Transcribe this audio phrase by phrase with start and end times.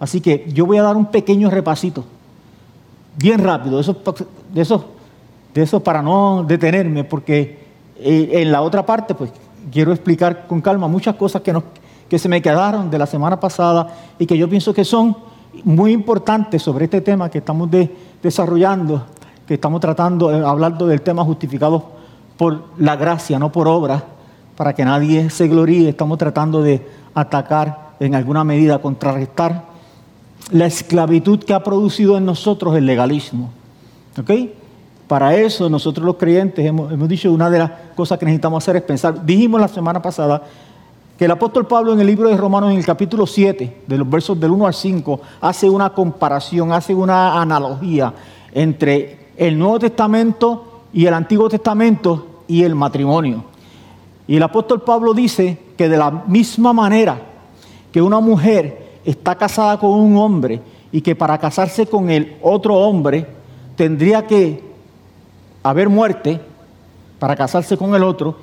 [0.00, 2.04] Así que yo voy a dar un pequeño repasito,
[3.16, 3.82] bien rápido, de
[4.60, 4.84] eso,
[5.54, 7.58] de eso, para no detenerme, porque
[7.98, 9.32] eh, en la otra parte, pues
[9.72, 13.88] quiero explicar con calma muchas cosas que, se me quedaron de la semana pasada
[14.18, 15.16] y que yo pienso que son
[15.64, 17.68] muy importantes sobre este tema que estamos
[18.22, 19.04] desarrollando,
[19.46, 21.98] que estamos tratando, eh, hablando del tema justificado
[22.36, 24.04] por la gracia, no por obra,
[24.56, 25.88] para que nadie se gloríe.
[25.88, 29.67] Estamos tratando de atacar en alguna medida, contrarrestar
[30.50, 33.50] la esclavitud que ha producido en nosotros el legalismo.
[34.18, 34.30] ¿Ok?
[35.06, 38.76] Para eso nosotros los creyentes hemos, hemos dicho una de las cosas que necesitamos hacer
[38.76, 40.42] es pensar, dijimos la semana pasada
[41.18, 44.08] que el apóstol Pablo en el libro de Romanos, en el capítulo 7, de los
[44.08, 48.14] versos del 1 al 5, hace una comparación, hace una analogía
[48.52, 53.44] entre el Nuevo Testamento y el Antiguo Testamento y el matrimonio.
[54.28, 57.20] Y el apóstol Pablo dice que de la misma manera
[57.90, 60.60] que una mujer está casada con un hombre
[60.92, 63.26] y que para casarse con el otro hombre
[63.76, 64.62] tendría que
[65.62, 66.40] haber muerte
[67.18, 68.36] para casarse con el otro,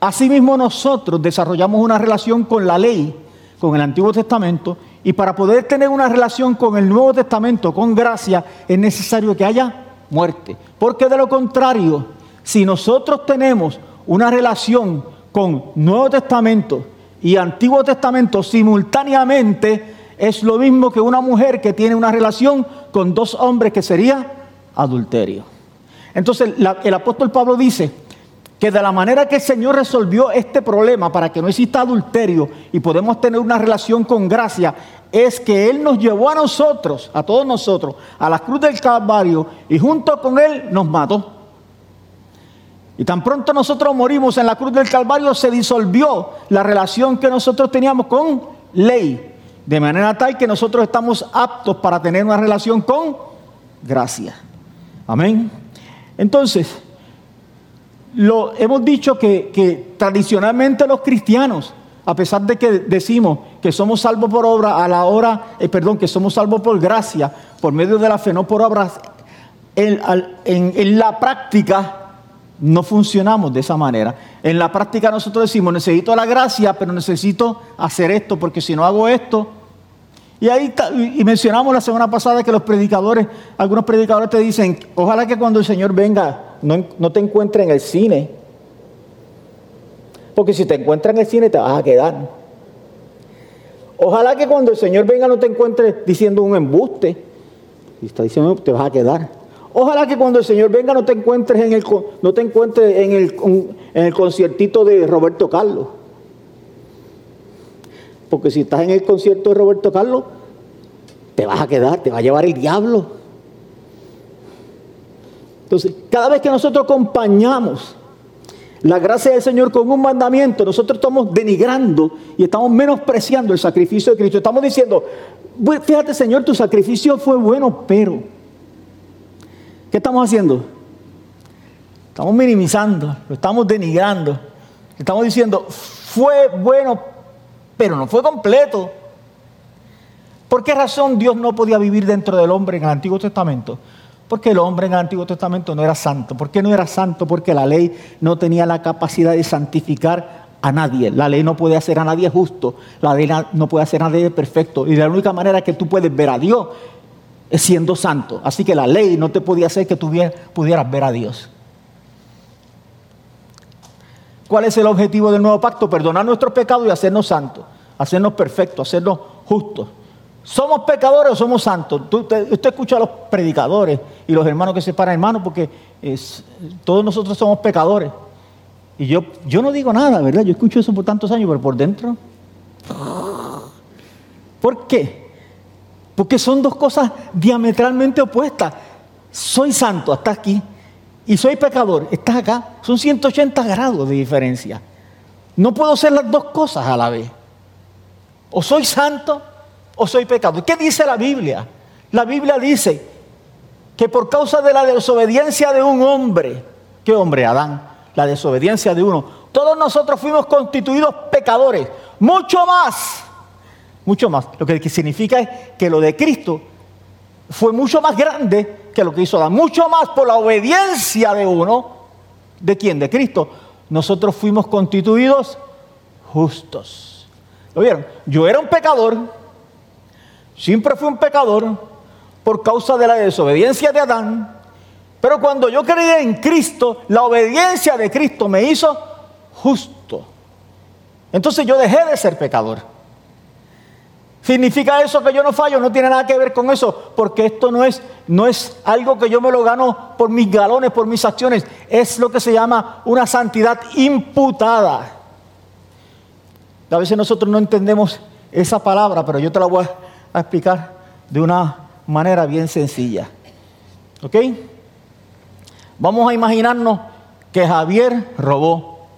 [0.00, 3.14] Asimismo nosotros desarrollamos una relación con la ley,
[3.58, 7.94] con el Antiguo Testamento, y para poder tener una relación con el Nuevo Testamento, con
[7.94, 10.56] gracia, es necesario que haya muerte.
[10.78, 12.06] Porque de lo contrario,
[12.42, 15.02] si nosotros tenemos una relación
[15.32, 16.84] con Nuevo Testamento
[17.26, 23.14] y Antiguo Testamento simultáneamente, es lo mismo que una mujer que tiene una relación con
[23.14, 24.30] dos hombres que sería
[24.76, 25.42] adulterio.
[26.14, 27.90] Entonces el apóstol Pablo dice,
[28.60, 32.48] que de la manera que el Señor resolvió este problema para que no exista adulterio
[32.70, 34.72] y podemos tener una relación con gracia,
[35.10, 39.48] es que Él nos llevó a nosotros, a todos nosotros, a la cruz del Calvario
[39.68, 41.35] y junto con Él nos mató.
[42.98, 47.28] Y tan pronto nosotros morimos en la cruz del Calvario, se disolvió la relación que
[47.28, 49.34] nosotros teníamos con ley,
[49.66, 53.16] de manera tal que nosotros estamos aptos para tener una relación con
[53.82, 54.34] gracia.
[55.06, 55.50] Amén.
[56.16, 56.82] Entonces,
[58.14, 61.74] lo, hemos dicho que, tradicionalmente los cristianos,
[62.06, 65.98] a pesar de que decimos que somos salvos por obra, a la hora, eh, perdón,
[65.98, 67.30] que somos salvos por gracia,
[67.60, 68.98] por medio de la fe, no por obras,
[69.74, 70.00] en,
[70.46, 72.05] en la práctica
[72.60, 74.14] no funcionamos de esa manera.
[74.42, 78.84] En la práctica nosotros decimos, necesito la gracia, pero necesito hacer esto, porque si no
[78.84, 79.48] hago esto,
[80.38, 80.74] y ahí
[81.16, 85.58] y mencionamos la semana pasada que los predicadores, algunos predicadores te dicen, ojalá que cuando
[85.58, 88.30] el Señor venga no, te encuentre en el cine.
[90.34, 92.28] Porque si te encuentra en el cine te vas a quedar.
[93.96, 97.16] Ojalá que cuando el Señor venga no te encuentre diciendo un embuste.
[98.02, 99.30] Y está diciendo, te vas a quedar.
[99.78, 101.84] Ojalá que cuando el Señor venga no te encuentres en el,
[102.22, 103.36] no te encuentres en el,
[103.92, 105.88] en el conciertito de Roberto Carlos.
[108.30, 110.24] Porque si estás en el concierto de Roberto Carlos,
[111.34, 113.04] te vas a quedar, te va a llevar el diablo.
[115.64, 117.96] Entonces, cada vez que nosotros acompañamos
[118.80, 124.12] la gracia del Señor con un mandamiento, nosotros estamos denigrando y estamos menospreciando el sacrificio
[124.12, 124.38] de Cristo.
[124.38, 125.04] Estamos diciendo,
[125.82, 128.35] fíjate Señor, tu sacrificio fue bueno, pero
[129.96, 130.62] ¿qué estamos haciendo?
[132.08, 134.38] Estamos minimizando, lo estamos denigrando.
[134.98, 137.00] Estamos diciendo, fue bueno,
[137.78, 138.90] pero no fue completo.
[140.50, 143.78] ¿Por qué razón Dios no podía vivir dentro del hombre en el Antiguo Testamento?
[144.28, 146.36] Porque el hombre en el Antiguo Testamento no era santo.
[146.36, 147.26] ¿Por qué no era santo?
[147.26, 151.10] Porque la ley no tenía la capacidad de santificar a nadie.
[151.10, 152.74] La ley no puede hacer a nadie justo.
[153.00, 154.86] La ley no puede hacer a nadie perfecto.
[154.86, 156.68] Y la única manera que tú puedes ver a Dios
[157.52, 158.40] siendo santo.
[158.42, 160.12] Así que la ley no te podía hacer que tú
[160.52, 161.48] pudieras ver a Dios.
[164.48, 165.90] ¿Cuál es el objetivo del nuevo pacto?
[165.90, 167.64] Perdonar nuestros pecados y hacernos santos,
[167.98, 169.88] hacernos perfectos, hacernos justos.
[170.44, 172.02] ¿Somos pecadores o somos santos?
[172.12, 175.68] usted, escucha a los predicadores y los hermanos que se paran hermanos porque
[176.84, 178.12] todos nosotros somos pecadores.
[178.98, 180.42] Y yo, yo no digo nada, ¿verdad?
[180.42, 182.16] Yo escucho eso por tantos años, pero por dentro.
[184.60, 185.25] ¿Por qué?
[186.16, 188.74] Porque son dos cosas diametralmente opuestas.
[189.30, 190.60] Soy santo hasta aquí
[191.26, 192.68] y soy pecador, estás acá.
[192.80, 194.80] Son 180 grados de diferencia.
[195.56, 197.30] No puedo ser las dos cosas a la vez.
[198.50, 199.42] O soy santo
[199.94, 200.64] o soy pecador.
[200.64, 201.66] ¿Qué dice la Biblia?
[202.12, 203.16] La Biblia dice
[203.96, 206.64] que por causa de la desobediencia de un hombre,
[207.04, 207.44] ¿qué hombre?
[207.44, 207.82] Adán,
[208.14, 211.88] la desobediencia de uno, todos nosotros fuimos constituidos pecadores,
[212.20, 213.24] mucho más,
[214.06, 214.46] mucho más.
[214.58, 215.48] Lo que significa es
[215.78, 216.62] que lo de Cristo
[217.50, 221.46] fue mucho más grande que lo que hizo Adán, mucho más por la obediencia de
[221.46, 221.94] uno.
[222.58, 222.98] ¿De quién?
[222.98, 223.50] De Cristo.
[223.90, 225.58] Nosotros fuimos constituidos
[226.32, 227.28] justos.
[227.74, 228.06] ¿Lo vieron?
[228.24, 229.18] Yo era un pecador,
[230.56, 231.76] Siempre fui un pecador
[232.42, 234.56] por causa de la desobediencia de Adán.
[235.20, 238.96] Pero cuando yo creí en Cristo, la obediencia de Cristo me hizo
[239.54, 240.24] justo.
[241.32, 242.78] Entonces yo dejé de ser pecador.
[244.46, 245.80] ¿Significa eso que yo no fallo?
[245.80, 249.28] No tiene nada que ver con eso, porque esto no es, no es algo que
[249.28, 251.66] yo me lo gano por mis galones, por mis acciones.
[251.88, 255.14] Es lo que se llama una santidad imputada.
[256.88, 258.20] A veces nosotros no entendemos
[258.52, 259.84] esa palabra, pero yo te la voy
[260.32, 260.92] a explicar
[261.28, 263.28] de una manera bien sencilla.
[264.22, 264.36] ¿Ok?
[265.98, 267.00] Vamos a imaginarnos
[267.50, 269.08] que Javier robó.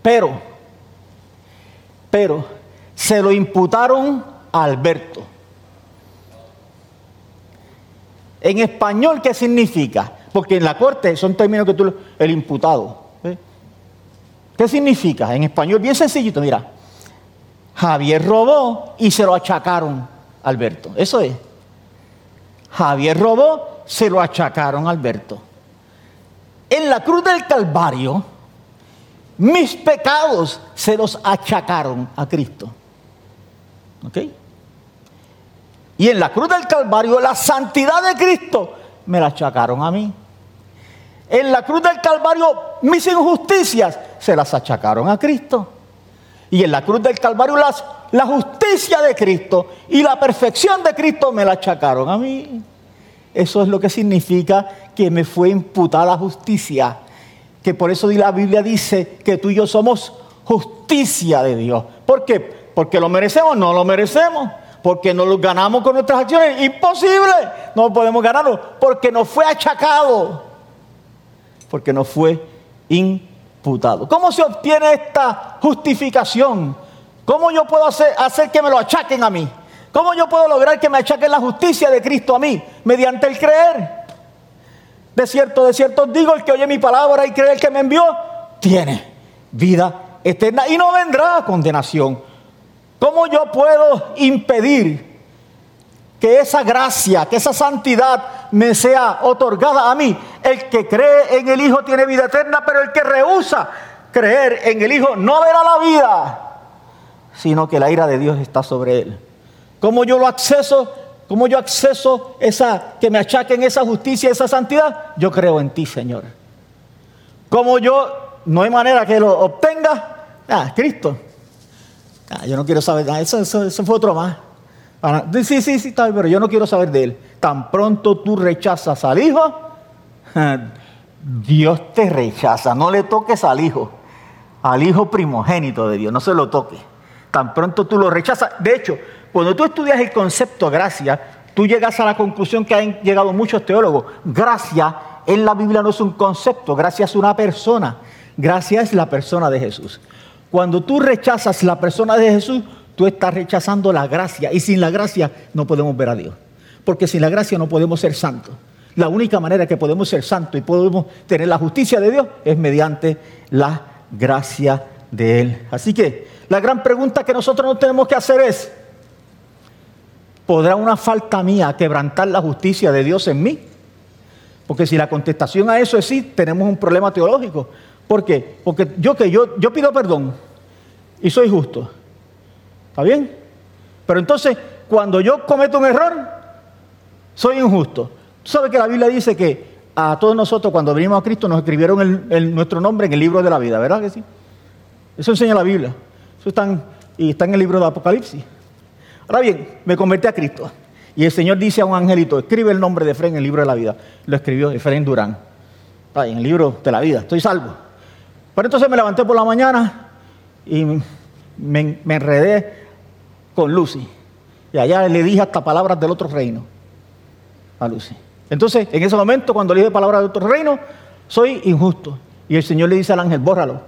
[0.00, 0.30] Pero,
[2.10, 2.57] pero,
[2.98, 5.22] se lo imputaron a Alberto.
[8.40, 10.12] En español, ¿qué significa?
[10.32, 13.04] Porque en la corte son términos que tú, el imputado.
[14.56, 15.32] ¿Qué significa?
[15.32, 16.72] En español, bien sencillito, mira.
[17.76, 20.08] Javier robó y se lo achacaron
[20.42, 20.90] a Alberto.
[20.96, 21.32] Eso es.
[22.68, 25.40] Javier robó, se lo achacaron a Alberto.
[26.68, 28.24] En la cruz del Calvario,
[29.38, 32.72] mis pecados se los achacaron a Cristo.
[34.06, 34.18] ¿Ok?
[35.98, 38.74] Y en la cruz del Calvario, la santidad de Cristo
[39.06, 40.12] me la achacaron a mí.
[41.28, 42.46] En la cruz del Calvario,
[42.82, 45.72] mis injusticias se las achacaron a Cristo.
[46.50, 50.94] Y en la cruz del Calvario, las, la justicia de Cristo y la perfección de
[50.94, 52.62] Cristo me la achacaron a mí.
[53.34, 56.98] Eso es lo que significa que me fue imputada justicia.
[57.62, 61.84] Que por eso la Biblia dice que tú y yo somos justicia de Dios.
[62.06, 62.57] ¿Por qué?
[62.78, 64.48] Porque lo merecemos, no lo merecemos.
[64.84, 66.62] Porque no lo ganamos con nuestras acciones.
[66.62, 67.34] Imposible.
[67.74, 68.78] No podemos ganarlo.
[68.78, 70.48] Porque nos fue achacado
[71.70, 72.42] porque no fue
[72.88, 74.08] imputado.
[74.08, 76.76] ¿Cómo se obtiene esta justificación?
[77.24, 79.48] ¿Cómo yo puedo hacer, hacer que me lo achaquen a mí?
[79.92, 82.62] ¿Cómo yo puedo lograr que me achaquen la justicia de Cristo a mí?
[82.84, 83.98] Mediante el creer.
[85.14, 87.80] De cierto, de cierto digo, el que oye mi palabra y cree el que me
[87.80, 88.04] envió,
[88.60, 89.12] tiene
[89.50, 92.22] vida eterna y no vendrá condenación.
[92.98, 95.08] ¿Cómo yo puedo impedir
[96.20, 100.16] que esa gracia, que esa santidad me sea otorgada a mí.
[100.42, 103.68] El que cree en el Hijo tiene vida eterna, pero el que rehúsa
[104.12, 106.40] creer en el Hijo no verá la vida,
[107.34, 109.18] sino que la ira de Dios está sobre él.
[109.80, 110.92] ¿Cómo yo lo acceso?
[111.28, 115.12] ¿Cómo yo acceso esa, que me achaquen esa justicia, esa santidad?
[115.16, 116.24] Yo creo en ti, Señor.
[117.48, 120.16] ¿Cómo yo, no hay manera que lo obtenga?
[120.48, 121.16] Ah, Cristo.
[122.30, 124.36] Ah, yo no quiero saber, eso, eso fue otro más
[125.44, 127.18] sí, sí, sí, pero yo no quiero saber de él.
[127.40, 129.54] Tan pronto tú rechazas al hijo,
[131.46, 132.74] Dios te rechaza.
[132.74, 133.90] No le toques al hijo,
[134.62, 136.80] al hijo primogénito de Dios, no se lo toques.
[137.30, 138.52] Tan pronto tú lo rechazas.
[138.58, 138.98] De hecho,
[139.32, 141.20] cuando tú estudias el concepto gracia,
[141.54, 144.06] tú llegas a la conclusión que han llegado muchos teólogos.
[144.24, 144.96] Gracia
[145.26, 147.98] en la Biblia no es un concepto, gracia es una persona.
[148.36, 150.00] Gracia es la persona de Jesús.
[150.50, 152.62] Cuando tú rechazas la persona de Jesús,
[152.94, 156.34] tú estás rechazando la gracia y sin la gracia no podemos ver a Dios.
[156.84, 158.54] Porque sin la gracia no podemos ser santos.
[158.96, 162.58] La única manera que podemos ser santos y podemos tener la justicia de Dios es
[162.58, 163.16] mediante
[163.50, 165.66] la gracia de Él.
[165.70, 168.72] Así que la gran pregunta que nosotros nos tenemos que hacer es,
[170.46, 173.58] ¿podrá una falta mía quebrantar la justicia de Dios en mí?
[174.66, 177.68] Porque si la contestación a eso es sí, tenemos un problema teológico.
[178.08, 178.58] ¿Por qué?
[178.64, 180.34] Porque yo que yo, yo pido perdón
[181.20, 181.90] y soy justo.
[182.90, 183.30] ¿Está bien?
[184.06, 184.56] Pero entonces,
[184.88, 186.26] cuando yo cometo un error,
[187.34, 188.10] soy injusto.
[188.42, 191.58] Tú sabes que la Biblia dice que a todos nosotros, cuando venimos a Cristo, nos
[191.58, 194.24] escribieron nuestro nombre en el libro de la vida, ¿verdad que sí?
[195.16, 195.94] Eso enseña la Biblia.
[196.40, 196.80] Eso está
[197.18, 198.42] y está en el libro de Apocalipsis.
[199.26, 200.70] Ahora bien, me convertí a Cristo.
[201.16, 203.60] Y el Señor dice a un angelito, escribe el nombre de Efraín en el libro
[203.60, 203.96] de la vida.
[204.24, 205.36] Lo escribió Efraín Durán.
[206.14, 207.20] en el libro de la vida.
[207.20, 207.87] Estoy salvo.
[208.58, 210.08] Pero entonces me levanté por la mañana
[210.66, 210.84] y
[211.58, 212.86] me, enredé
[213.54, 214.04] con Lucy.
[214.72, 216.64] Y allá le dije hasta palabras del otro reino
[217.78, 218.16] a Lucy.
[218.50, 220.76] Entonces, en ese momento, cuando le dije palabras del otro reino,
[221.28, 222.18] soy injusto.
[222.48, 223.80] Y el Señor le dice al ángel, bórralo.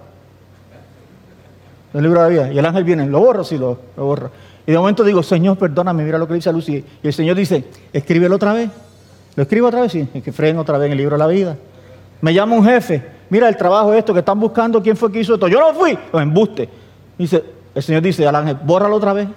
[1.92, 2.52] El libro de la vida.
[2.52, 4.30] Y el ángel viene, lo borro, sí, lo, lo borro.
[4.68, 6.84] Y de momento digo, Señor, perdóname, mira lo que dice Lucy.
[7.02, 8.70] Y el Señor dice, escríbelo otra vez.
[9.34, 9.90] ¿Lo escribo otra vez?
[9.90, 11.56] Sí, que freno otra vez en el libro de la vida.
[12.20, 15.34] Me llama un jefe, mira el trabajo esto que están buscando, ¿quién fue que hizo
[15.34, 15.48] esto?
[15.48, 16.68] Yo no fui, lo embuste.
[17.16, 17.42] Dice,
[17.74, 19.28] el Señor dice al ángel, bórralo otra vez.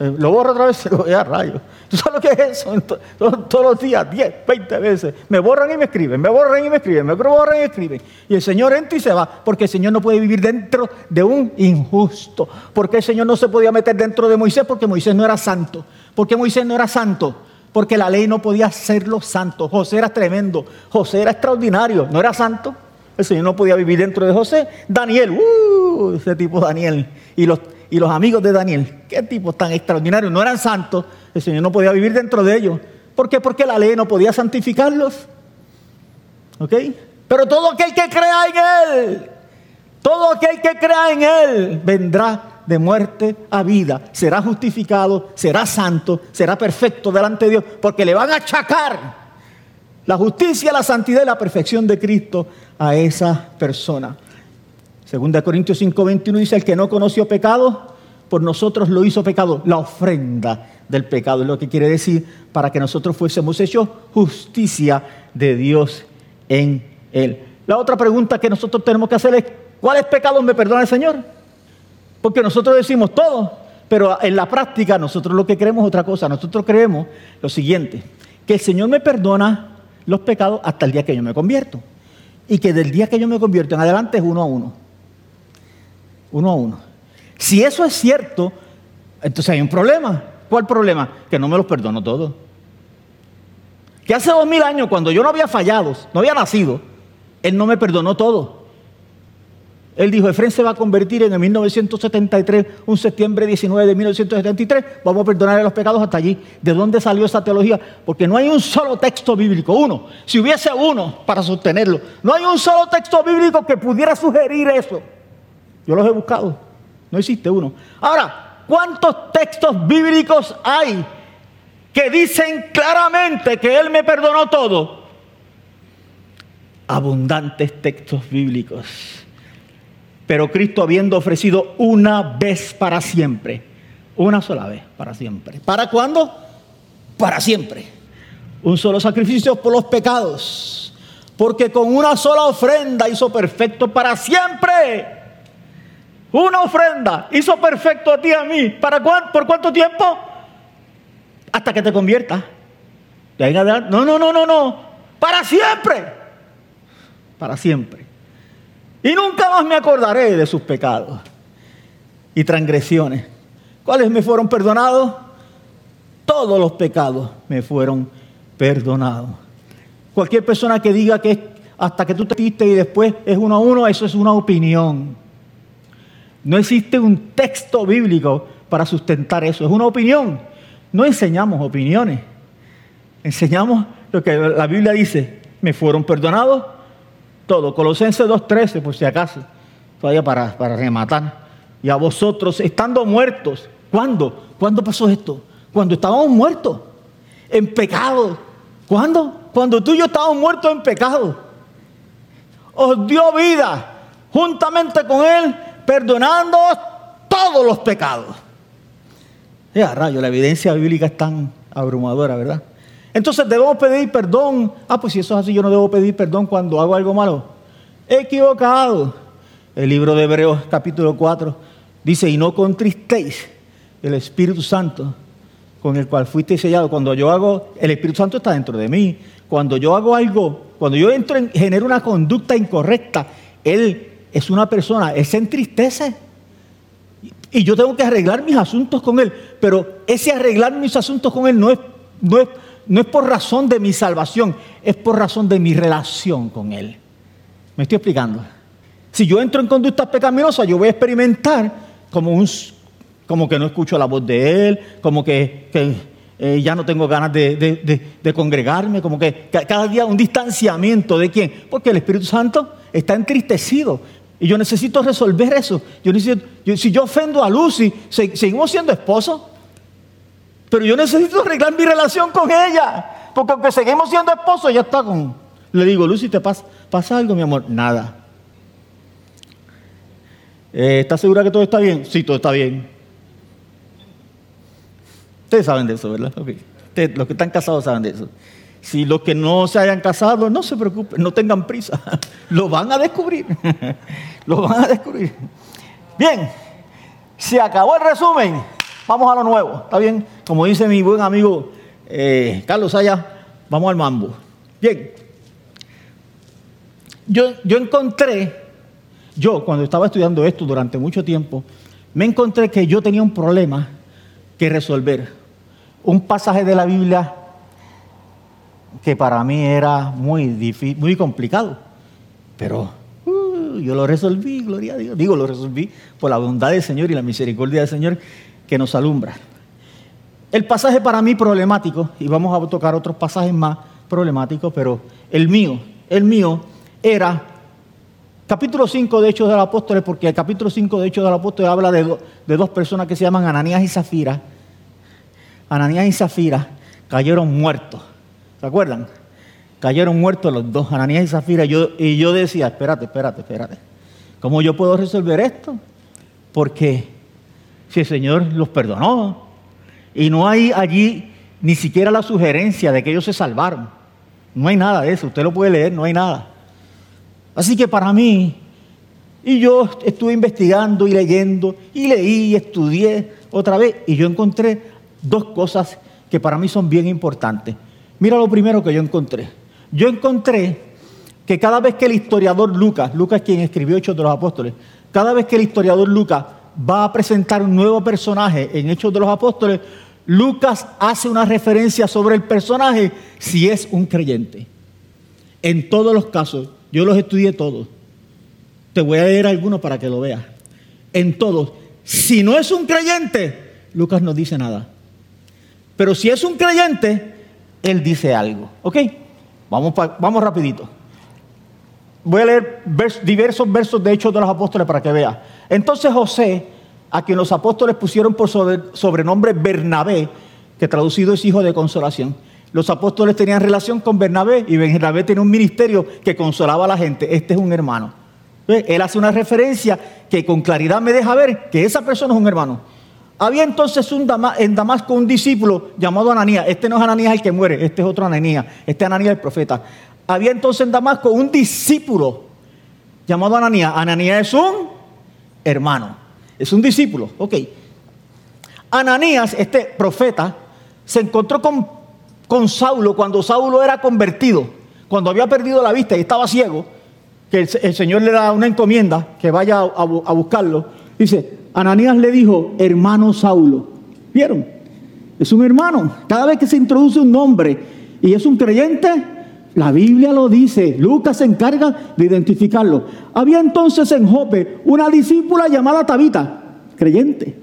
[0.00, 1.60] Eh, lo borro otra vez, se lo a rayo.
[1.88, 2.74] ¿Tú sabes lo que es eso?
[3.18, 5.14] Todos, los días, 10, 20 veces.
[5.28, 8.02] Me borran y me escriben, me borran y me escriben, me borran y me escriben.
[8.26, 11.22] Y el Señor entra y se va, porque el Señor no puede vivir dentro de
[11.22, 12.48] un injusto.
[12.72, 15.84] Porque el Señor no se podía meter dentro de Moisés, porque Moisés no era santo.
[16.14, 17.34] Porque Moisés no era santo.
[17.70, 19.68] Porque la ley no podía hacerlo santo.
[19.68, 22.74] José era tremendo, José era extraordinario, no era santo.
[23.16, 24.68] El Señor no podía vivir dentro de José.
[24.88, 27.06] Daniel, uh, ese tipo Daniel.
[27.36, 31.42] Y los y los amigos de Daniel, qué tipos tan extraordinarios, no eran santos, el
[31.42, 32.80] Señor no podía vivir dentro de ellos.
[33.16, 33.40] ¿Por qué?
[33.40, 35.26] Porque la ley no podía santificarlos.
[36.60, 36.72] ¿Ok?
[37.26, 39.30] Pero todo aquel que crea en Él,
[40.00, 46.20] todo aquel que crea en Él, vendrá de muerte a vida, será justificado, será santo,
[46.30, 49.29] será perfecto delante de Dios, porque le van a achacar
[50.10, 52.44] la justicia, la santidad y la perfección de Cristo
[52.80, 54.16] a esa persona.
[55.04, 57.94] Segunda Corintios 5:21 dice, el que no conoció pecado,
[58.28, 62.72] por nosotros lo hizo pecado, la ofrenda del pecado, es lo que quiere decir, para
[62.72, 66.04] que nosotros fuésemos hechos justicia de Dios
[66.48, 67.44] en él.
[67.68, 69.44] La otra pregunta que nosotros tenemos que hacer es,
[69.80, 71.18] ¿cuáles pecados me perdona el Señor?
[72.20, 73.52] Porque nosotros decimos todo,
[73.88, 76.28] pero en la práctica nosotros lo que creemos es otra cosa.
[76.28, 77.06] Nosotros creemos
[77.40, 78.02] lo siguiente,
[78.44, 79.68] que el Señor me perdona
[80.06, 81.80] los pecados hasta el día que yo me convierto.
[82.48, 84.72] Y que del día que yo me convierto en adelante es uno a uno
[86.32, 86.78] uno a uno.
[87.38, 88.52] Si eso es cierto,
[89.22, 90.22] entonces hay un problema.
[90.48, 91.08] ¿Cuál problema?
[91.30, 92.32] Que no me los perdono todos.
[94.04, 96.80] Que hace dos mil años, cuando yo no había fallado, no había nacido,
[97.42, 98.59] Él no me perdonó todo.
[99.96, 104.84] Él dijo, Efraín se va a convertir en el 1973, un septiembre 19 de 1973,
[105.04, 106.38] vamos a perdonarle los pecados hasta allí.
[106.62, 107.78] ¿De dónde salió esa teología?
[108.06, 110.06] Porque no hay un solo texto bíblico, uno.
[110.24, 115.02] Si hubiese uno para sostenerlo, no hay un solo texto bíblico que pudiera sugerir eso.
[115.86, 116.56] Yo los he buscado.
[117.10, 117.72] No existe uno.
[118.00, 121.04] Ahora, ¿cuántos textos bíblicos hay
[121.92, 125.00] que dicen claramente que Él me perdonó todo?
[126.86, 129.26] Abundantes textos bíblicos.
[130.30, 133.64] Pero Cristo habiendo ofrecido una vez para siempre,
[134.14, 135.58] una sola vez para siempre.
[135.58, 136.32] ¿Para cuándo?
[137.18, 137.84] Para siempre.
[138.62, 140.94] Un solo sacrificio por los pecados.
[141.36, 145.04] Porque con una sola ofrenda hizo perfecto para siempre
[146.30, 148.68] una ofrenda hizo perfecto a ti y a mí.
[148.68, 150.16] ¿Para ¿Por cuánto tiempo?
[151.50, 152.40] Hasta que te conviertas.
[153.36, 154.80] No, no, no, no, no.
[155.18, 156.04] Para siempre.
[157.36, 158.09] Para siempre.
[159.02, 161.20] Y nunca más me acordaré de sus pecados
[162.34, 163.24] y transgresiones.
[163.84, 165.14] ¿Cuáles me fueron perdonados?
[166.26, 168.08] Todos los pecados me fueron
[168.56, 169.30] perdonados.
[170.14, 173.58] Cualquier persona que diga que hasta que tú te diste y después es uno a
[173.58, 175.16] uno, eso es una opinión.
[176.44, 180.38] No existe un texto bíblico para sustentar eso, es una opinión.
[180.92, 182.20] No enseñamos opiniones,
[183.24, 186.64] enseñamos lo que la Biblia dice, me fueron perdonados
[187.50, 187.74] todo.
[187.74, 189.40] Colosenses 2.13, por si acaso,
[190.00, 191.48] todavía para, rematar.
[191.82, 194.44] Y a vosotros, estando muertos, ¿cuándo?
[194.56, 195.42] ¿Cuándo pasó esto?
[195.72, 196.78] Cuando estábamos muertos,
[197.48, 198.38] en pecado.
[198.86, 199.48] ¿Cuándo?
[199.52, 201.36] Cuando tú y yo estábamos muertos en pecado.
[202.72, 203.94] Os dio vida
[204.32, 205.52] juntamente con Él
[205.84, 206.56] perdonando
[207.28, 208.36] todos los pecados.
[209.74, 212.62] Ya, rayo, la evidencia bíblica es tan abrumadora, ¿verdad?
[213.12, 214.72] Entonces debemos pedir perdón.
[214.88, 217.44] Ah, pues si eso es así, yo no debo pedir perdón cuando hago algo malo.
[218.08, 219.14] Equivocado.
[219.76, 221.56] El libro de Hebreos capítulo 4
[222.02, 223.48] dice, y no contristéis
[224.02, 225.14] el Espíritu Santo
[225.80, 226.90] con el cual fuiste sellado.
[226.90, 229.18] Cuando yo hago, el Espíritu Santo está dentro de mí.
[229.48, 233.26] Cuando yo hago algo, cuando yo entro en, genero una conducta incorrecta,
[233.64, 236.14] Él es una persona, él se entristece.
[237.50, 239.32] Y yo tengo que arreglar mis asuntos con él.
[239.60, 241.78] Pero ese arreglar mis asuntos con él no es,
[242.20, 242.48] no es,
[242.90, 246.96] no es por razón de mi salvación, es por razón de mi relación con él.
[247.76, 248.44] ¿Me estoy explicando?
[249.12, 251.72] Si yo entro en conductas pecaminosas, yo voy a experimentar
[252.10, 252.48] como, un,
[253.28, 255.68] como que no escucho la voz de él, como que,
[256.36, 261.30] eh, ya no tengo ganas de, de, congregarme, como que cada día un distanciamiento de
[261.30, 261.52] quién.
[261.70, 264.00] Porque el Espíritu Santo está entristecido.
[264.40, 265.80] Y yo necesito resolver eso.
[266.02, 266.44] Yo necesito,
[266.76, 269.42] si yo ofendo a Lucy, seguimos siendo esposos.
[270.70, 273.32] Pero yo necesito arreglar mi relación con ella.
[273.34, 275.34] Porque aunque seguimos siendo esposos, ya está con...
[275.72, 276.64] Le digo, Lucy, ¿te pasa,
[277.16, 277.64] algo, mi amor?
[277.68, 278.16] Nada.
[280.72, 282.06] Eh, ¿Estás segura que todo está bien?
[282.06, 282.88] Sí, todo está bien.
[285.44, 286.32] Ustedes saben de eso, ¿verdad?
[286.36, 288.28] los que están casados saben de eso.
[288.80, 292.00] Si los que no se hayan casado, no se preocupen, no tengan prisa.
[292.50, 293.46] Lo van a descubrir.
[294.46, 295.34] Lo van a descubrir.
[296.18, 296.48] Bien,
[297.36, 298.62] se acabó el resumen.
[299.06, 300.24] Vamos a lo nuevo, ¿está bien?
[300.46, 301.72] Como dice mi buen amigo
[302.06, 303.24] eh, Carlos Saya,
[303.68, 304.34] vamos al mambo.
[304.80, 305.10] Bien.
[307.26, 308.52] Yo, yo encontré,
[309.36, 311.62] yo cuando estaba estudiando esto durante mucho tiempo,
[312.12, 313.88] me encontré que yo tenía un problema
[314.58, 315.28] que resolver.
[316.02, 317.34] Un pasaje de la Biblia
[319.04, 321.78] que para mí era muy difícil, muy complicado.
[322.56, 322.90] Pero
[323.24, 325.16] uh, yo lo resolví, gloria a Dios.
[325.16, 328.18] Digo, lo resolví por la bondad del Señor y la misericordia del Señor
[328.70, 329.34] que nos alumbra.
[330.52, 333.76] El pasaje para mí problemático, y vamos a tocar otros pasajes más
[334.08, 336.60] problemáticos, pero el mío, el mío
[337.02, 337.42] era
[338.46, 341.40] capítulo 5 de Hechos de los Apóstoles, porque el capítulo 5 de Hechos de los
[341.40, 344.40] Apóstoles habla de, dos personas que se llaman Ananías y Zafira.
[345.68, 346.68] Ananías y Zafira
[347.08, 348.00] cayeron muertos.
[348.60, 349.08] ¿Se acuerdan?
[349.80, 351.64] Cayeron muertos los dos, Ananías y Zafira.
[351.64, 353.78] Yo, y yo decía, espérate, espérate, espérate.
[354.38, 355.74] ¿Cómo yo puedo resolver esto?
[356.52, 357.19] Porque
[357.90, 359.48] si el Señor los perdonó
[360.14, 361.30] y no hay allí
[361.60, 363.88] ni siquiera la sugerencia de que ellos se salvaron.
[364.54, 366.48] No hay nada de eso, usted lo puede leer, no hay nada.
[367.54, 368.56] Así que para mí,
[369.44, 374.82] y yo estuve investigando y leyendo, y leí y estudié otra vez, y yo encontré
[375.20, 375.98] dos cosas
[376.30, 377.74] que para mí son bien importantes.
[378.18, 379.48] Mira lo primero que yo encontré.
[379.90, 380.80] Yo encontré
[381.44, 384.72] que cada vez que el historiador Lucas, Lucas quien escribió Hechos de los Apóstoles,
[385.10, 386.44] cada vez que el historiador Lucas
[386.78, 389.80] va a presentar un nuevo personaje en Hechos de los Apóstoles,
[390.26, 394.66] Lucas hace una referencia sobre el personaje si es un creyente.
[395.62, 397.88] En todos los casos, yo los estudié todos.
[398.92, 400.42] Te voy a leer algunos para que lo veas.
[401.12, 401.72] En todos.
[402.04, 403.58] Si no es un creyente,
[403.94, 404.88] Lucas no dice nada.
[405.96, 407.34] Pero si es un creyente,
[407.82, 408.70] él dice algo.
[408.82, 408.96] ¿Ok?
[409.68, 410.88] Vamos, vamos rapidito.
[412.22, 412.82] Voy a leer
[413.22, 415.42] diversos versos de Hechos de los Apóstoles para que vea.
[415.68, 416.66] Entonces José,
[417.10, 420.28] a quien los apóstoles pusieron por sobrenombre Bernabé,
[420.78, 422.36] que traducido es hijo de consolación.
[422.72, 426.96] Los apóstoles tenían relación con Bernabé y Bernabé tenía un ministerio que consolaba a la
[426.96, 427.34] gente.
[427.34, 428.12] Este es un hermano.
[428.68, 429.98] Él hace una referencia
[430.28, 432.80] que con claridad me deja ver que esa persona es un hermano.
[433.38, 436.66] Había entonces un en Damasco un discípulo llamado Ananías.
[436.68, 438.66] Este no es Ananías el que muere, este es otro Ananías.
[438.86, 439.82] Este es Ananías el profeta.
[440.30, 442.44] Había entonces en Damasco un discípulo
[443.26, 443.92] llamado Ananías.
[443.96, 444.88] Ananías es un
[445.64, 446.14] hermano,
[446.56, 447.30] es un discípulo.
[447.36, 447.54] Ok.
[448.92, 450.54] Ananías, este profeta,
[451.04, 451.84] se encontró con,
[452.46, 454.66] con Saulo cuando Saulo era convertido,
[455.08, 456.86] cuando había perdido la vista y estaba ciego,
[457.50, 460.86] que el, Señor le da una encomienda que vaya a, a buscarlo.
[461.18, 463.88] Dice, Ananías le dijo, hermano Saulo.
[464.32, 464.64] ¿Vieron?
[465.40, 466.12] Es un hermano.
[466.28, 467.76] Cada vez que se introduce un nombre
[468.22, 469.39] y es un creyente,
[469.74, 470.96] la Biblia lo dice.
[470.98, 473.04] Lucas se encarga de identificarlo.
[473.34, 476.62] Había entonces en Jope una discípula llamada Tabita,
[476.96, 477.56] creyente.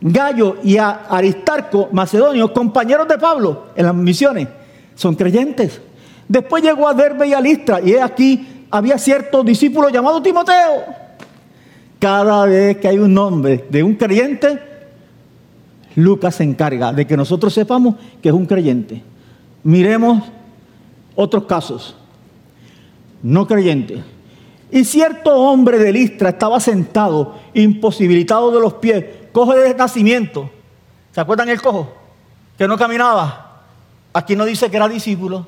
[0.00, 4.48] Gallo y Aristarco, macedonios, compañeros de Pablo en las misiones,
[4.94, 5.80] son creyentes.
[6.26, 11.00] Después llegó a Derbe y a Listra, y aquí había cierto discípulo llamado Timoteo
[12.00, 14.58] cada vez que hay un nombre de un creyente,
[15.96, 19.02] Lucas se encarga de que nosotros sepamos que es un creyente.
[19.62, 20.22] Miremos
[21.14, 21.96] otros casos.
[23.22, 24.02] No creyente.
[24.70, 30.50] Y cierto hombre de Listra estaba sentado, imposibilitado de los pies, cojo de nacimiento.
[31.12, 31.92] ¿Se acuerdan el cojo?
[32.56, 33.62] Que no caminaba.
[34.12, 35.46] Aquí no dice que era discípulo.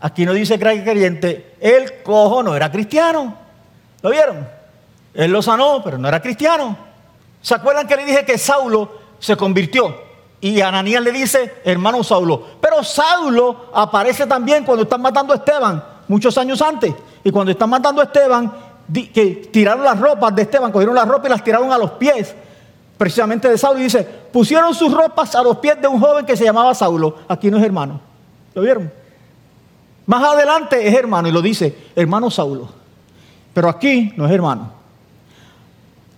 [0.00, 1.54] Aquí no dice que era creyente.
[1.60, 3.36] El cojo no era cristiano.
[4.02, 4.46] ¿Lo vieron?
[5.14, 6.76] Él lo sanó, pero no era cristiano.
[7.40, 9.94] ¿Se acuerdan que le dije que Saulo se convirtió?
[10.44, 12.42] Y Ananías le dice, hermano Saulo.
[12.60, 16.92] Pero Saulo aparece también cuando están matando a Esteban, muchos años antes.
[17.24, 18.52] Y cuando están matando a Esteban,
[18.92, 22.34] que tiraron las ropas de Esteban, cogieron las ropas y las tiraron a los pies,
[22.98, 23.80] precisamente de Saulo.
[23.80, 27.20] Y dice, pusieron sus ropas a los pies de un joven que se llamaba Saulo.
[27.26, 28.02] Aquí no es hermano.
[28.52, 28.92] ¿Lo vieron?
[30.04, 32.68] Más adelante es hermano y lo dice, hermano Saulo.
[33.54, 34.84] Pero aquí no es hermano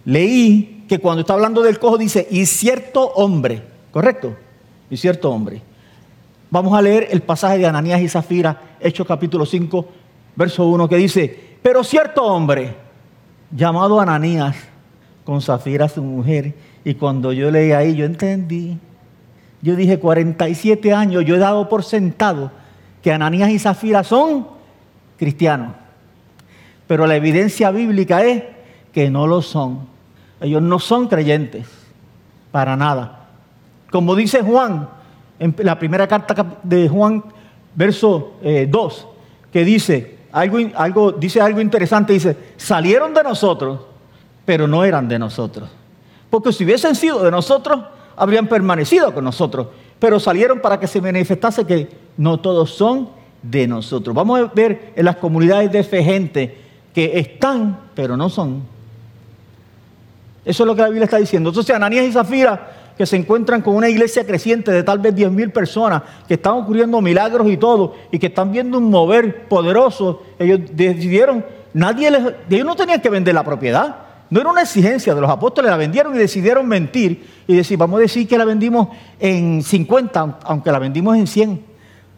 [0.06, 3.62] leí que cuando está hablando del cojo dice, y cierto hombre,
[3.96, 4.36] ¿correcto?
[4.90, 5.62] Y cierto hombre.
[6.50, 9.88] Vamos a leer el pasaje de Ananías y Zafira, Hechos capítulo 5,
[10.36, 12.74] verso 1, que dice, pero cierto hombre,
[13.50, 14.54] llamado Ananías,
[15.24, 16.52] con Zafira su mujer,
[16.84, 18.76] y cuando yo leí ahí, yo entendí.
[19.62, 22.52] Yo dije, 47 años, yo he dado por sentado
[23.02, 24.46] que Ananías y Zafira son
[25.16, 25.72] cristianos.
[26.86, 28.42] Pero la evidencia bíblica es
[28.92, 29.86] que no lo son.
[30.42, 31.66] Ellos no son creyentes,
[32.52, 33.22] para nada.
[33.90, 34.88] Como dice Juan,
[35.38, 37.22] en la primera carta de Juan,
[37.74, 39.04] verso 2, eh,
[39.52, 43.80] que dice algo, algo, dice algo interesante, dice, salieron de nosotros,
[44.44, 45.68] pero no eran de nosotros.
[46.30, 47.80] Porque si hubiesen sido de nosotros,
[48.16, 49.68] habrían permanecido con nosotros,
[49.98, 53.10] pero salieron para que se manifestase que no todos son
[53.42, 54.14] de nosotros.
[54.14, 56.58] Vamos a ver en las comunidades de fe gente
[56.94, 58.62] que están, pero no son.
[60.44, 61.50] Eso es lo que la Biblia está diciendo.
[61.50, 65.30] Entonces, Ananías y Zafira, que se encuentran con una iglesia creciente de tal vez 10
[65.30, 70.22] mil personas, que están ocurriendo milagros y todo, y que están viendo un mover poderoso,
[70.38, 73.96] ellos decidieron, nadie les, ellos no tenían que vender la propiedad.
[74.28, 77.98] No era una exigencia de los apóstoles, la vendieron y decidieron mentir y decir, vamos
[77.98, 78.88] a decir que la vendimos
[79.20, 81.64] en 50, aunque la vendimos en 100,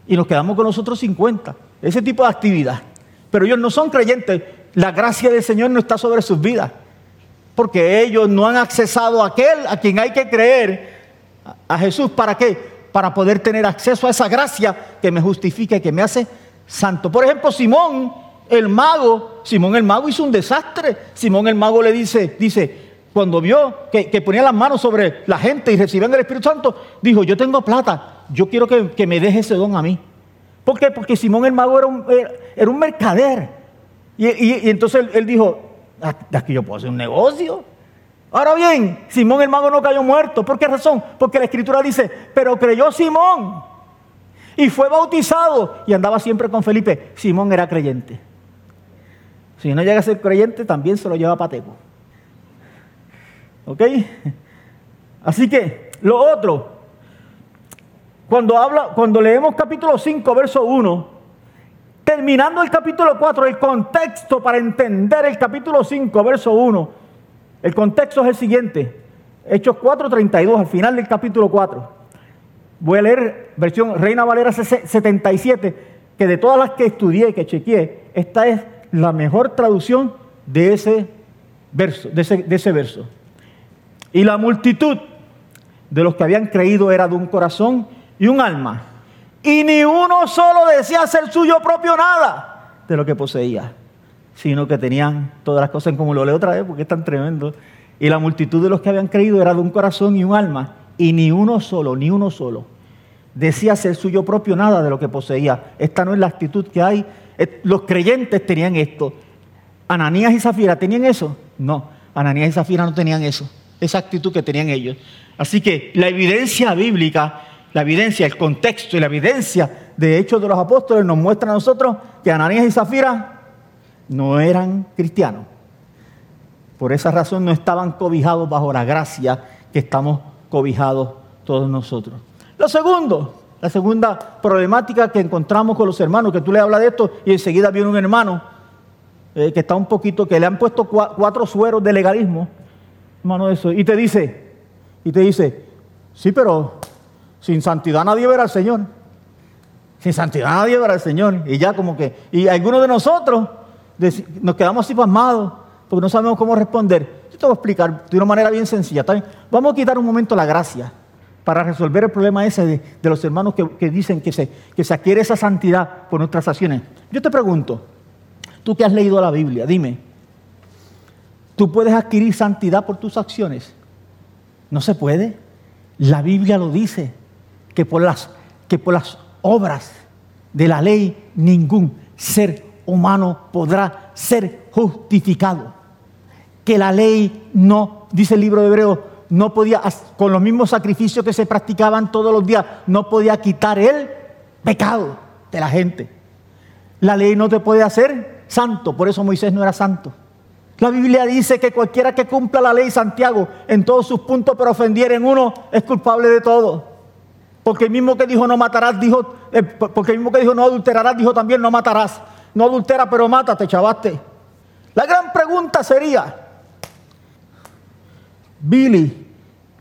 [0.07, 1.55] y nos quedamos con nosotros 50.
[1.81, 2.81] Ese tipo de actividad.
[3.29, 4.41] Pero ellos no son creyentes,
[4.73, 6.71] la gracia del Señor no está sobre sus vidas,
[7.59, 10.93] porque ellos no han accesado a aquel a quien hay que creer,
[11.67, 12.57] a Jesús, ¿para qué?
[12.93, 16.25] Para poder tener acceso a esa gracia que me justifica y que me hace
[16.65, 17.11] santo.
[17.11, 18.13] Por ejemplo, Simón
[18.47, 20.95] el mago, Simón el mago hizo un desastre.
[21.13, 22.77] Simón el mago le dice, dice,
[23.11, 27.25] cuando vio que, ponía las manos sobre la gente y recibían el Espíritu Santo, dijo,
[27.25, 29.99] yo tengo plata, yo quiero que, me deje ese don a mí.
[30.63, 30.91] ¿Por qué?
[30.91, 32.05] Porque Simón el mago era un,
[32.55, 33.49] era, un mercader.
[34.17, 35.68] Y, entonces él, dijo,
[36.01, 37.63] ah, aquí yo puedo hacer un negocio.
[38.31, 40.43] Ahora bien, Simón el mago no cayó muerto.
[40.45, 41.03] ¿Por qué razón?
[41.17, 43.63] Porque la escritura dice, pero creyó Simón
[44.55, 47.11] y fue bautizado y andaba siempre con Felipe.
[47.15, 48.19] Simón era creyente.
[49.57, 51.75] Si no llega a ser creyente, también se lo lleva a Pateco.
[53.65, 53.81] ¿Ok?
[55.23, 56.79] Así que, lo otro,
[58.29, 61.18] cuando, habla, cuando leemos capítulo 5, verso 1,
[62.19, 66.89] terminando el capítulo 4, el contexto para entender el capítulo 5, verso 1,
[67.63, 68.93] el contexto es el siguiente.
[69.45, 71.89] Hechos 4.32, al final del capítulo 4.
[72.81, 75.75] Voy a leer versión Reina Valera 77,
[76.17, 78.59] que de todas las que estudié, que chequeé, esta es
[78.91, 80.11] la mejor traducción
[80.45, 81.07] de ese
[81.71, 83.07] verso, de ese, verso.
[84.11, 84.97] Y la multitud
[85.89, 87.87] de los que habían creído era de un corazón
[88.19, 88.83] y un alma.
[89.43, 93.71] Y ni uno solo decía ser suyo propio nada de lo que poseía,
[94.35, 97.05] sino que tenían todas las cosas en como lo leo otra vez porque es tan
[97.05, 97.53] tremendo.
[97.99, 100.75] Y la multitud de los que habían creído era de un corazón y un alma.
[100.97, 102.65] Y ni uno solo, ni uno solo
[103.33, 105.71] decía ser suyo propio nada de lo que poseía.
[105.79, 107.05] Esta no es la actitud que hay
[107.63, 109.13] los creyentes tenían esto.
[109.87, 111.37] Ananías y Zafira tenían eso.
[111.57, 113.49] No, Ananías y Zafira no tenían eso.
[113.79, 114.97] Esa actitud que tenían ellos.
[115.37, 117.41] Así que la evidencia bíblica,
[117.73, 121.53] la evidencia, el contexto y la evidencia de Hechos de los Apóstoles nos muestra a
[121.53, 123.41] nosotros que Ananías y Zafira
[124.07, 125.45] no eran cristianos.
[126.77, 132.19] Por esa razón no estaban cobijados bajo la gracia que estamos cobijados todos nosotros.
[132.57, 136.87] Lo segundo, la segunda problemática que encontramos con los hermanos, que tú le hablas de
[136.87, 138.41] esto y enseguida viene un hermano
[139.35, 142.47] eh, que está un poquito, que le han puesto cuatro sueros de legalismo,
[143.21, 144.53] hermano, eso, y te dice,
[145.03, 145.65] y te dice,
[146.13, 146.79] sí, pero
[147.41, 148.81] sin santidad nadie verá al Señor.
[149.99, 151.43] Sin santidad nadie verá al Señor.
[151.45, 153.49] Y ya como que, y algunos de nosotros
[154.41, 155.53] nos quedamos así pasmados
[155.89, 157.27] porque no sabemos cómo responder.
[157.31, 159.05] Yo te voy a explicar de una manera bien sencilla.
[159.51, 160.91] Vamos a quitar un momento la gracia
[161.43, 162.65] para resolver el problema ese
[163.01, 166.81] de, los hermanos que, dicen que se, que se adquiere esa santidad por nuestras acciones.
[167.11, 167.85] Yo te pregunto,
[168.63, 169.97] tú que has leído la Biblia, dime,
[171.55, 173.73] ¿tú puedes adquirir santidad por tus acciones?
[174.69, 175.39] No se puede.
[175.97, 177.13] La Biblia lo dice,
[177.79, 178.29] que por las,
[178.67, 179.93] que por las obras
[180.51, 185.73] de la ley ningún ser humano podrá ser justificado.
[186.65, 189.81] Que la ley no, dice el libro de Hebreos, no podía,
[190.17, 194.09] con los mismos sacrificios que se practicaban todos los días, no podía quitar el
[194.61, 195.17] pecado
[195.49, 196.09] de la gente.
[196.99, 200.11] La ley no te puede hacer santo, por eso Moisés no era santo.
[200.79, 204.71] La Biblia dice que cualquiera que cumpla la ley, Santiago, en todos sus puntos, pero
[204.71, 206.88] ofendiera en uno, es culpable de todo.
[207.63, 210.63] Porque el mismo que dijo no matarás, dijo, eh, porque el mismo que dijo no
[210.63, 212.21] adulterarás, dijo también no matarás.
[212.53, 214.19] No adultera, pero mátate, chavaste.
[214.95, 216.47] La gran pregunta sería,
[218.59, 219.27] Billy,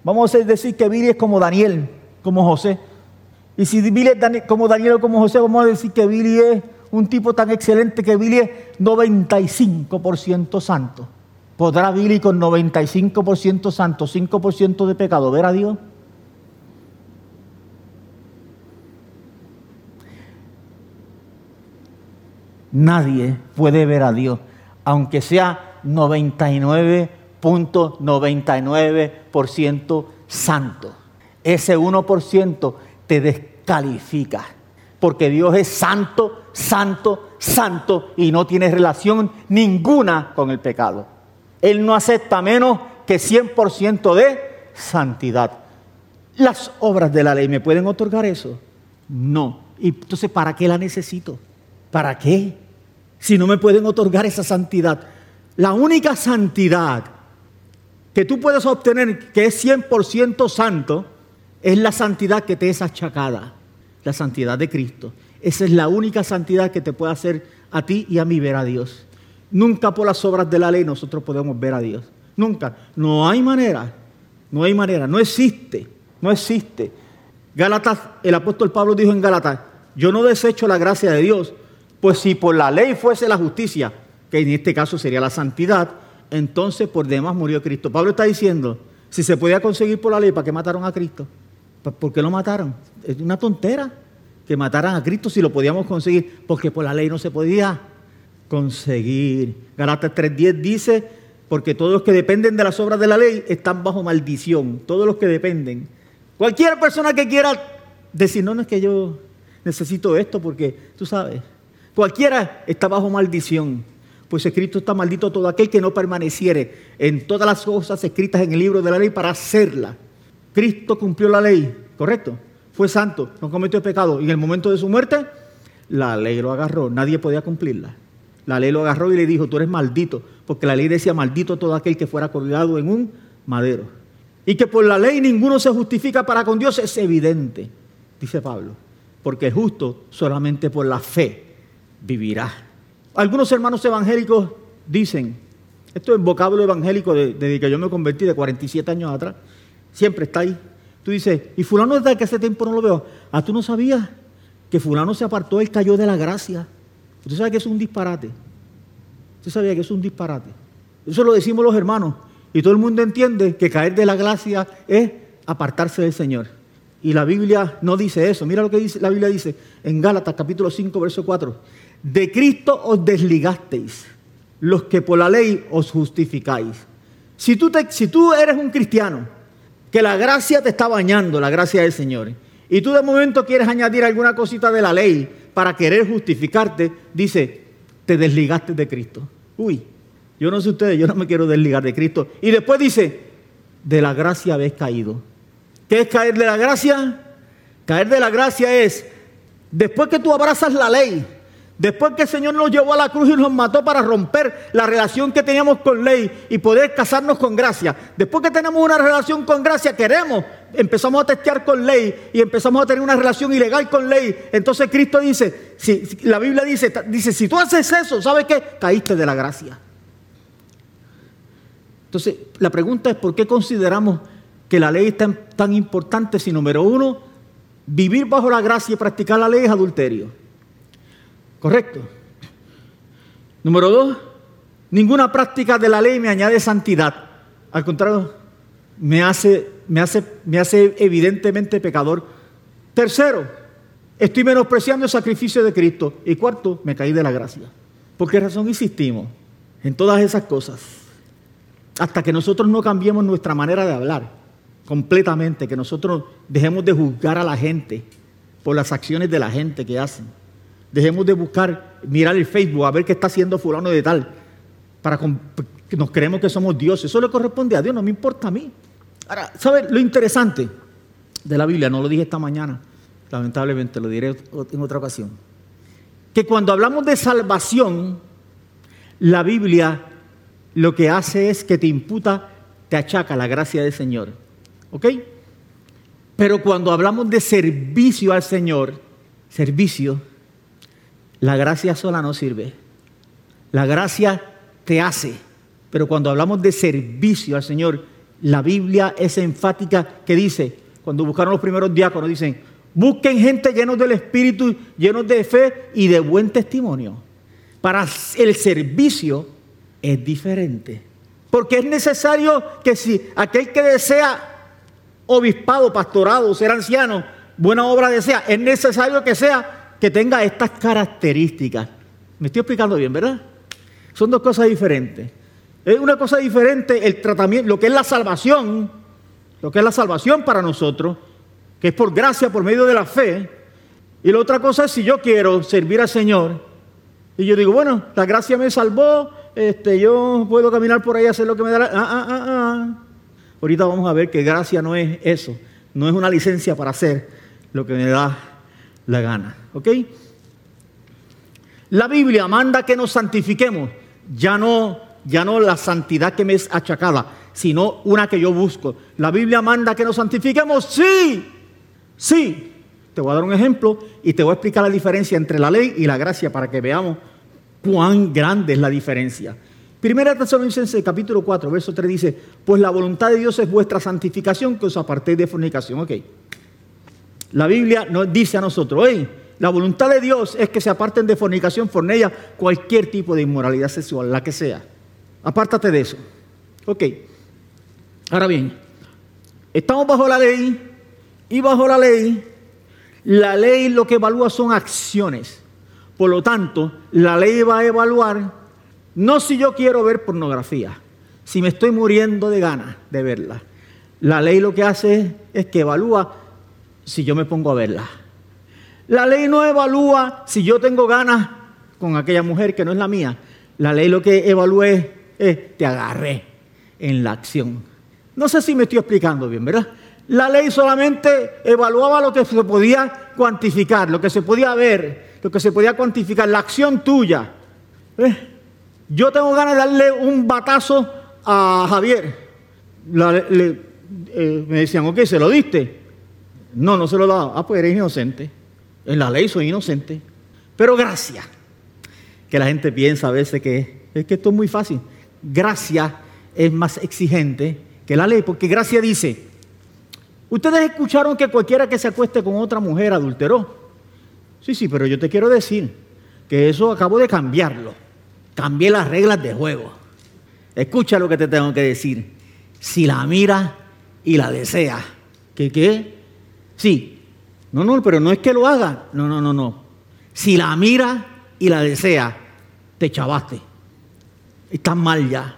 [0.04, 1.90] vamos a decir que Billy es como Daniel,
[2.22, 2.78] como José.
[3.56, 6.62] Y si Billy es como Daniel o como José, vamos a decir que Billy es
[6.90, 11.08] un tipo tan excelente que Billy es 95% santo.
[11.56, 15.76] ¿Podrá Billy con 95% santo, 5% de pecado ver a Dios?
[22.72, 24.40] Nadie puede ver a Dios,
[24.84, 27.08] aunque sea 99%
[27.40, 30.92] .99% santo.
[31.44, 32.74] Ese 1%
[33.06, 34.44] te descalifica.
[35.00, 41.06] Porque Dios es santo, santo, santo y no tiene relación ninguna con el pecado.
[41.62, 44.38] Él no acepta menos que 100% de
[44.74, 45.52] santidad.
[46.36, 48.58] las obras de la ley me pueden otorgar eso.
[49.08, 49.60] No.
[49.78, 51.38] Y entonces, ¿para qué la necesito?
[51.90, 52.56] ¿Para qué?
[53.18, 55.00] Si no me pueden otorgar esa santidad.
[55.56, 57.04] La única santidad
[58.14, 61.06] que tú puedes obtener, que es 100% santo,
[61.62, 63.54] es la santidad que te es achacada,
[64.04, 65.12] la santidad de Cristo.
[65.40, 68.56] Esa es la única santidad que te puede hacer a ti y a mí ver
[68.56, 69.06] a Dios.
[69.50, 72.04] Nunca por las obras de la ley nosotros podemos ver a Dios.
[72.36, 72.76] Nunca.
[72.94, 73.92] No hay manera.
[74.50, 75.06] No hay manera.
[75.06, 75.86] No existe.
[76.20, 76.92] No existe.
[77.54, 79.60] Gálatas, el apóstol Pablo dijo en Gálatas,
[79.96, 81.52] yo no desecho la gracia de Dios,
[82.00, 83.92] pues si por la ley fuese la justicia,
[84.30, 85.90] que en este caso sería la santidad,
[86.30, 87.90] entonces por demás murió Cristo.
[87.90, 88.78] Pablo está diciendo,
[89.10, 91.26] si se podía conseguir por la ley, ¿para qué mataron a Cristo?
[91.82, 92.74] ¿Por qué lo mataron?
[93.04, 93.92] Es una tontera
[94.46, 97.80] que mataran a Cristo si lo podíamos conseguir, porque por la ley no se podía
[98.48, 99.54] conseguir.
[99.76, 101.08] Galatas 3.10 dice,
[101.48, 105.06] porque todos los que dependen de las obras de la ley están bajo maldición, todos
[105.06, 105.88] los que dependen.
[106.36, 107.52] Cualquier persona que quiera
[108.12, 109.18] decir, no, no es que yo
[109.64, 111.42] necesito esto, porque tú sabes,
[111.98, 113.82] cualquiera está bajo maldición.
[114.28, 118.52] Pues escrito está maldito todo aquel que no permaneciere en todas las cosas escritas en
[118.52, 119.96] el libro de la ley para hacerla.
[120.52, 122.38] Cristo cumplió la ley, ¿correcto?
[122.72, 124.20] Fue santo, no cometió pecado.
[124.20, 125.26] Y en el momento de su muerte,
[125.88, 127.96] la ley lo agarró, nadie podía cumplirla.
[128.46, 131.56] La ley lo agarró y le dijo, tú eres maldito, porque la ley decía maldito
[131.56, 133.10] todo aquel que fuera colgado en un
[133.44, 133.82] madero.
[134.46, 137.68] Y que por la ley ninguno se justifica para con Dios es evidente,
[138.20, 138.74] dice Pablo,
[139.24, 141.47] porque el justo solamente por la fe
[142.08, 142.50] vivirá.
[143.14, 144.48] Algunos hermanos evangélicos
[144.86, 145.36] dicen,
[145.94, 149.34] esto es vocablo evangélico desde que yo me convertí de 47 años atrás,
[149.92, 150.56] siempre está ahí.
[151.02, 153.06] Tú dices, ¿y fulano desde que hace tiempo no lo veo?
[153.30, 154.08] Ah, tú no sabías
[154.70, 156.66] que fulano se apartó, él cayó de la gracia.
[157.24, 158.30] Usted sabe que es un disparate.
[159.40, 160.50] Usted sabía que es un disparate.
[161.06, 162.14] Eso lo decimos los hermanos.
[162.54, 165.10] Y todo el mundo entiende que caer de la gracia es
[165.44, 166.48] apartarse del Señor.
[167.02, 168.44] Y la Biblia no dice eso.
[168.44, 171.56] Mira lo que dice, la Biblia dice en Gálatas capítulo 5, verso 4.
[172.02, 174.06] De Cristo os desligasteis,
[174.60, 176.76] los que por la ley os justificáis.
[177.36, 179.28] Si tú, si tú eres un cristiano,
[179.90, 182.32] que la gracia te está bañando, la gracia del Señor,
[182.68, 187.62] y tú de momento quieres añadir alguna cosita de la ley para querer justificarte, dice,
[188.04, 189.26] te desligaste de Cristo.
[189.56, 189.82] Uy,
[190.38, 192.28] yo no sé ustedes, yo no me quiero desligar de Cristo.
[192.40, 193.20] Y después dice,
[193.82, 195.22] de la gracia habéis caído.
[195.88, 197.20] ¿Qué es caer de la gracia?
[197.86, 199.06] Caer de la gracia es,
[199.70, 201.24] después que tú abrazas la ley,
[201.78, 204.84] Después que el Señor nos llevó a la cruz y nos mató para romper la
[204.84, 207.94] relación que teníamos con ley y poder casarnos con gracia.
[208.16, 212.82] Después que tenemos una relación con gracia, queremos, empezamos a testear con ley y empezamos
[212.82, 214.34] a tener una relación ilegal con ley.
[214.50, 218.60] Entonces Cristo dice, si, la Biblia dice, dice, si tú haces eso, ¿sabes qué?
[218.80, 219.78] Caíste de la gracia.
[222.06, 224.18] Entonces, la pregunta es, ¿por qué consideramos
[224.68, 227.20] que la ley es tan, tan importante si número uno,
[227.86, 230.47] vivir bajo la gracia y practicar la ley es adulterio?
[231.60, 232.00] Correcto.
[233.62, 234.16] Número dos,
[234.90, 237.14] ninguna práctica de la ley me añade santidad.
[237.72, 238.32] Al contrario,
[238.98, 242.24] me hace, me hace, me hace evidentemente pecador.
[242.94, 243.46] Tercero,
[244.18, 246.14] estoy menospreciando el sacrificio de Cristo.
[246.24, 247.64] Y cuarto, me caí de la gracia.
[248.16, 249.26] ¿Por qué razón insistimos
[249.82, 250.80] en todas esas cosas?
[251.98, 254.30] Hasta que nosotros no cambiemos nuestra manera de hablar
[254.86, 258.04] completamente, que nosotros dejemos de juzgar a la gente
[258.62, 260.37] por las acciones de la gente que hacen
[260.90, 264.28] Dejemos de buscar, mirar el Facebook, a ver qué está haciendo fulano de tal,
[265.02, 265.18] para
[265.88, 267.04] que nos creemos que somos Dios.
[267.04, 268.70] Eso le corresponde a Dios, no me importa a mí.
[269.28, 270.68] Ahora, ¿sabes lo interesante
[271.44, 271.90] de la Biblia?
[271.90, 272.80] No lo dije esta mañana,
[273.30, 274.36] lamentablemente, lo diré
[274.72, 275.30] en otra ocasión.
[276.32, 278.20] Que cuando hablamos de salvación,
[279.20, 280.02] la Biblia
[280.74, 282.50] lo que hace es que te imputa,
[282.88, 284.30] te achaca la gracia del Señor.
[284.90, 285.06] ¿Ok?
[286.36, 289.00] Pero cuando hablamos de servicio al Señor,
[289.48, 290.20] servicio,
[291.40, 292.72] la gracia sola no sirve.
[293.72, 294.42] La gracia
[294.84, 295.34] te hace.
[295.90, 298.04] Pero cuando hablamos de servicio al Señor,
[298.42, 302.60] la Biblia es enfática que dice, cuando buscaron los primeros diáconos, dicen,
[302.94, 307.22] busquen gente llenos del Espíritu, llenos de fe y de buen testimonio.
[307.80, 309.46] Para el servicio
[310.02, 311.02] es diferente.
[311.50, 314.56] Porque es necesario que si aquel que desea
[315.26, 317.24] obispado, pastorado, ser anciano,
[317.56, 321.88] buena obra desea, es necesario que sea que tenga estas características.
[322.38, 323.40] Me estoy explicando bien, ¿verdad?
[324.12, 325.30] Son dos cosas diferentes.
[325.84, 328.90] Es una cosa diferente el tratamiento, lo que es la salvación,
[329.62, 331.16] lo que es la salvación para nosotros,
[331.80, 333.50] que es por gracia, por medio de la fe.
[334.22, 336.60] Y la otra cosa es si yo quiero servir al Señor
[337.36, 341.46] y yo digo, bueno, la gracia me salvó, este, yo puedo caminar por ahí hacer
[341.46, 341.84] lo que me da la...
[341.86, 342.98] Ah, ah, ah, ah.
[343.60, 345.56] Ahorita vamos a ver que gracia no es eso.
[345.94, 347.28] no es una licencia para hacer
[347.72, 348.47] lo que me da
[349.08, 349.56] la gana.
[349.74, 349.88] ¿Ok?
[351.90, 353.90] La Biblia manda que nos santifiquemos,
[354.36, 358.94] ya no, ya no la santidad que me es achacada, sino una que yo busco.
[359.16, 361.44] La Biblia manda que nos santifiquemos, sí,
[362.16, 362.72] sí.
[363.14, 365.70] Te voy a dar un ejemplo y te voy a explicar la diferencia entre la
[365.70, 367.16] ley y la gracia para que veamos
[367.82, 369.56] cuán grande es la diferencia.
[369.98, 374.78] Primera Tesalonicenses capítulo 4, verso 3 dice, pues la voluntad de Dios es vuestra santificación
[374.78, 375.98] que os apartéis de fornicación.
[376.00, 376.12] Ok.
[377.52, 381.26] La Biblia nos dice a nosotros, hey, la voluntad de Dios es que se aparten
[381.26, 384.84] de fornicación, fornella, cualquier tipo de inmoralidad sexual, la que sea.
[385.42, 386.16] Apártate de eso.
[386.86, 387.04] Ok.
[388.30, 388.76] Ahora bien,
[389.72, 390.90] estamos bajo la ley
[391.48, 392.44] y bajo la ley,
[393.24, 395.60] la ley lo que evalúa son acciones.
[396.16, 398.52] Por lo tanto, la ley va a evaluar
[399.14, 401.00] no si yo quiero ver pornografía,
[401.44, 403.62] si me estoy muriendo de ganas de verla.
[404.20, 406.36] La ley lo que hace es que evalúa
[407.08, 408.04] si yo me pongo a verla.
[409.08, 411.48] La ley no evalúa si yo tengo ganas
[411.98, 413.38] con aquella mujer que no es la mía.
[413.78, 415.06] La ley lo que evalúa es,
[415.38, 416.44] te agarré
[416.98, 417.82] en la acción.
[418.36, 419.88] No sé si me estoy explicando bien, ¿verdad?
[420.28, 425.50] La ley solamente evaluaba lo que se podía cuantificar, lo que se podía ver, lo
[425.50, 427.52] que se podía cuantificar, la acción tuya.
[429.08, 431.10] Yo tengo ganas de darle un batazo
[431.44, 432.36] a Javier.
[433.10, 436.07] Eh, me decían, ok, ¿se lo diste?
[436.74, 437.52] No, no se lo daba.
[437.54, 438.50] Ah, pues eres inocente.
[439.06, 440.20] En la ley soy inocente.
[440.76, 441.42] Pero gracia.
[442.48, 445.00] Que la gente piensa a veces que es que esto es muy fácil.
[445.42, 446.16] Gracia
[446.54, 449.44] es más exigente que la ley, porque gracia dice,
[450.48, 453.90] ustedes escucharon que cualquiera que se acueste con otra mujer adulteró.
[454.60, 455.92] Sí, sí, pero yo te quiero decir
[456.48, 457.94] que eso acabo de cambiarlo.
[458.54, 459.92] Cambié las reglas de juego.
[460.74, 462.32] Escucha lo que te tengo que decir.
[462.80, 463.76] Si la mira
[464.24, 465.04] y la desea,
[465.54, 466.17] ¿qué qué?
[466.78, 467.18] Sí,
[467.72, 469.06] no, no, pero no es que lo haga.
[469.12, 469.82] No, no, no, no.
[470.32, 471.26] Si la mira
[471.58, 472.34] y la desea,
[472.96, 473.60] te chavaste.
[474.70, 475.56] Estás mal ya.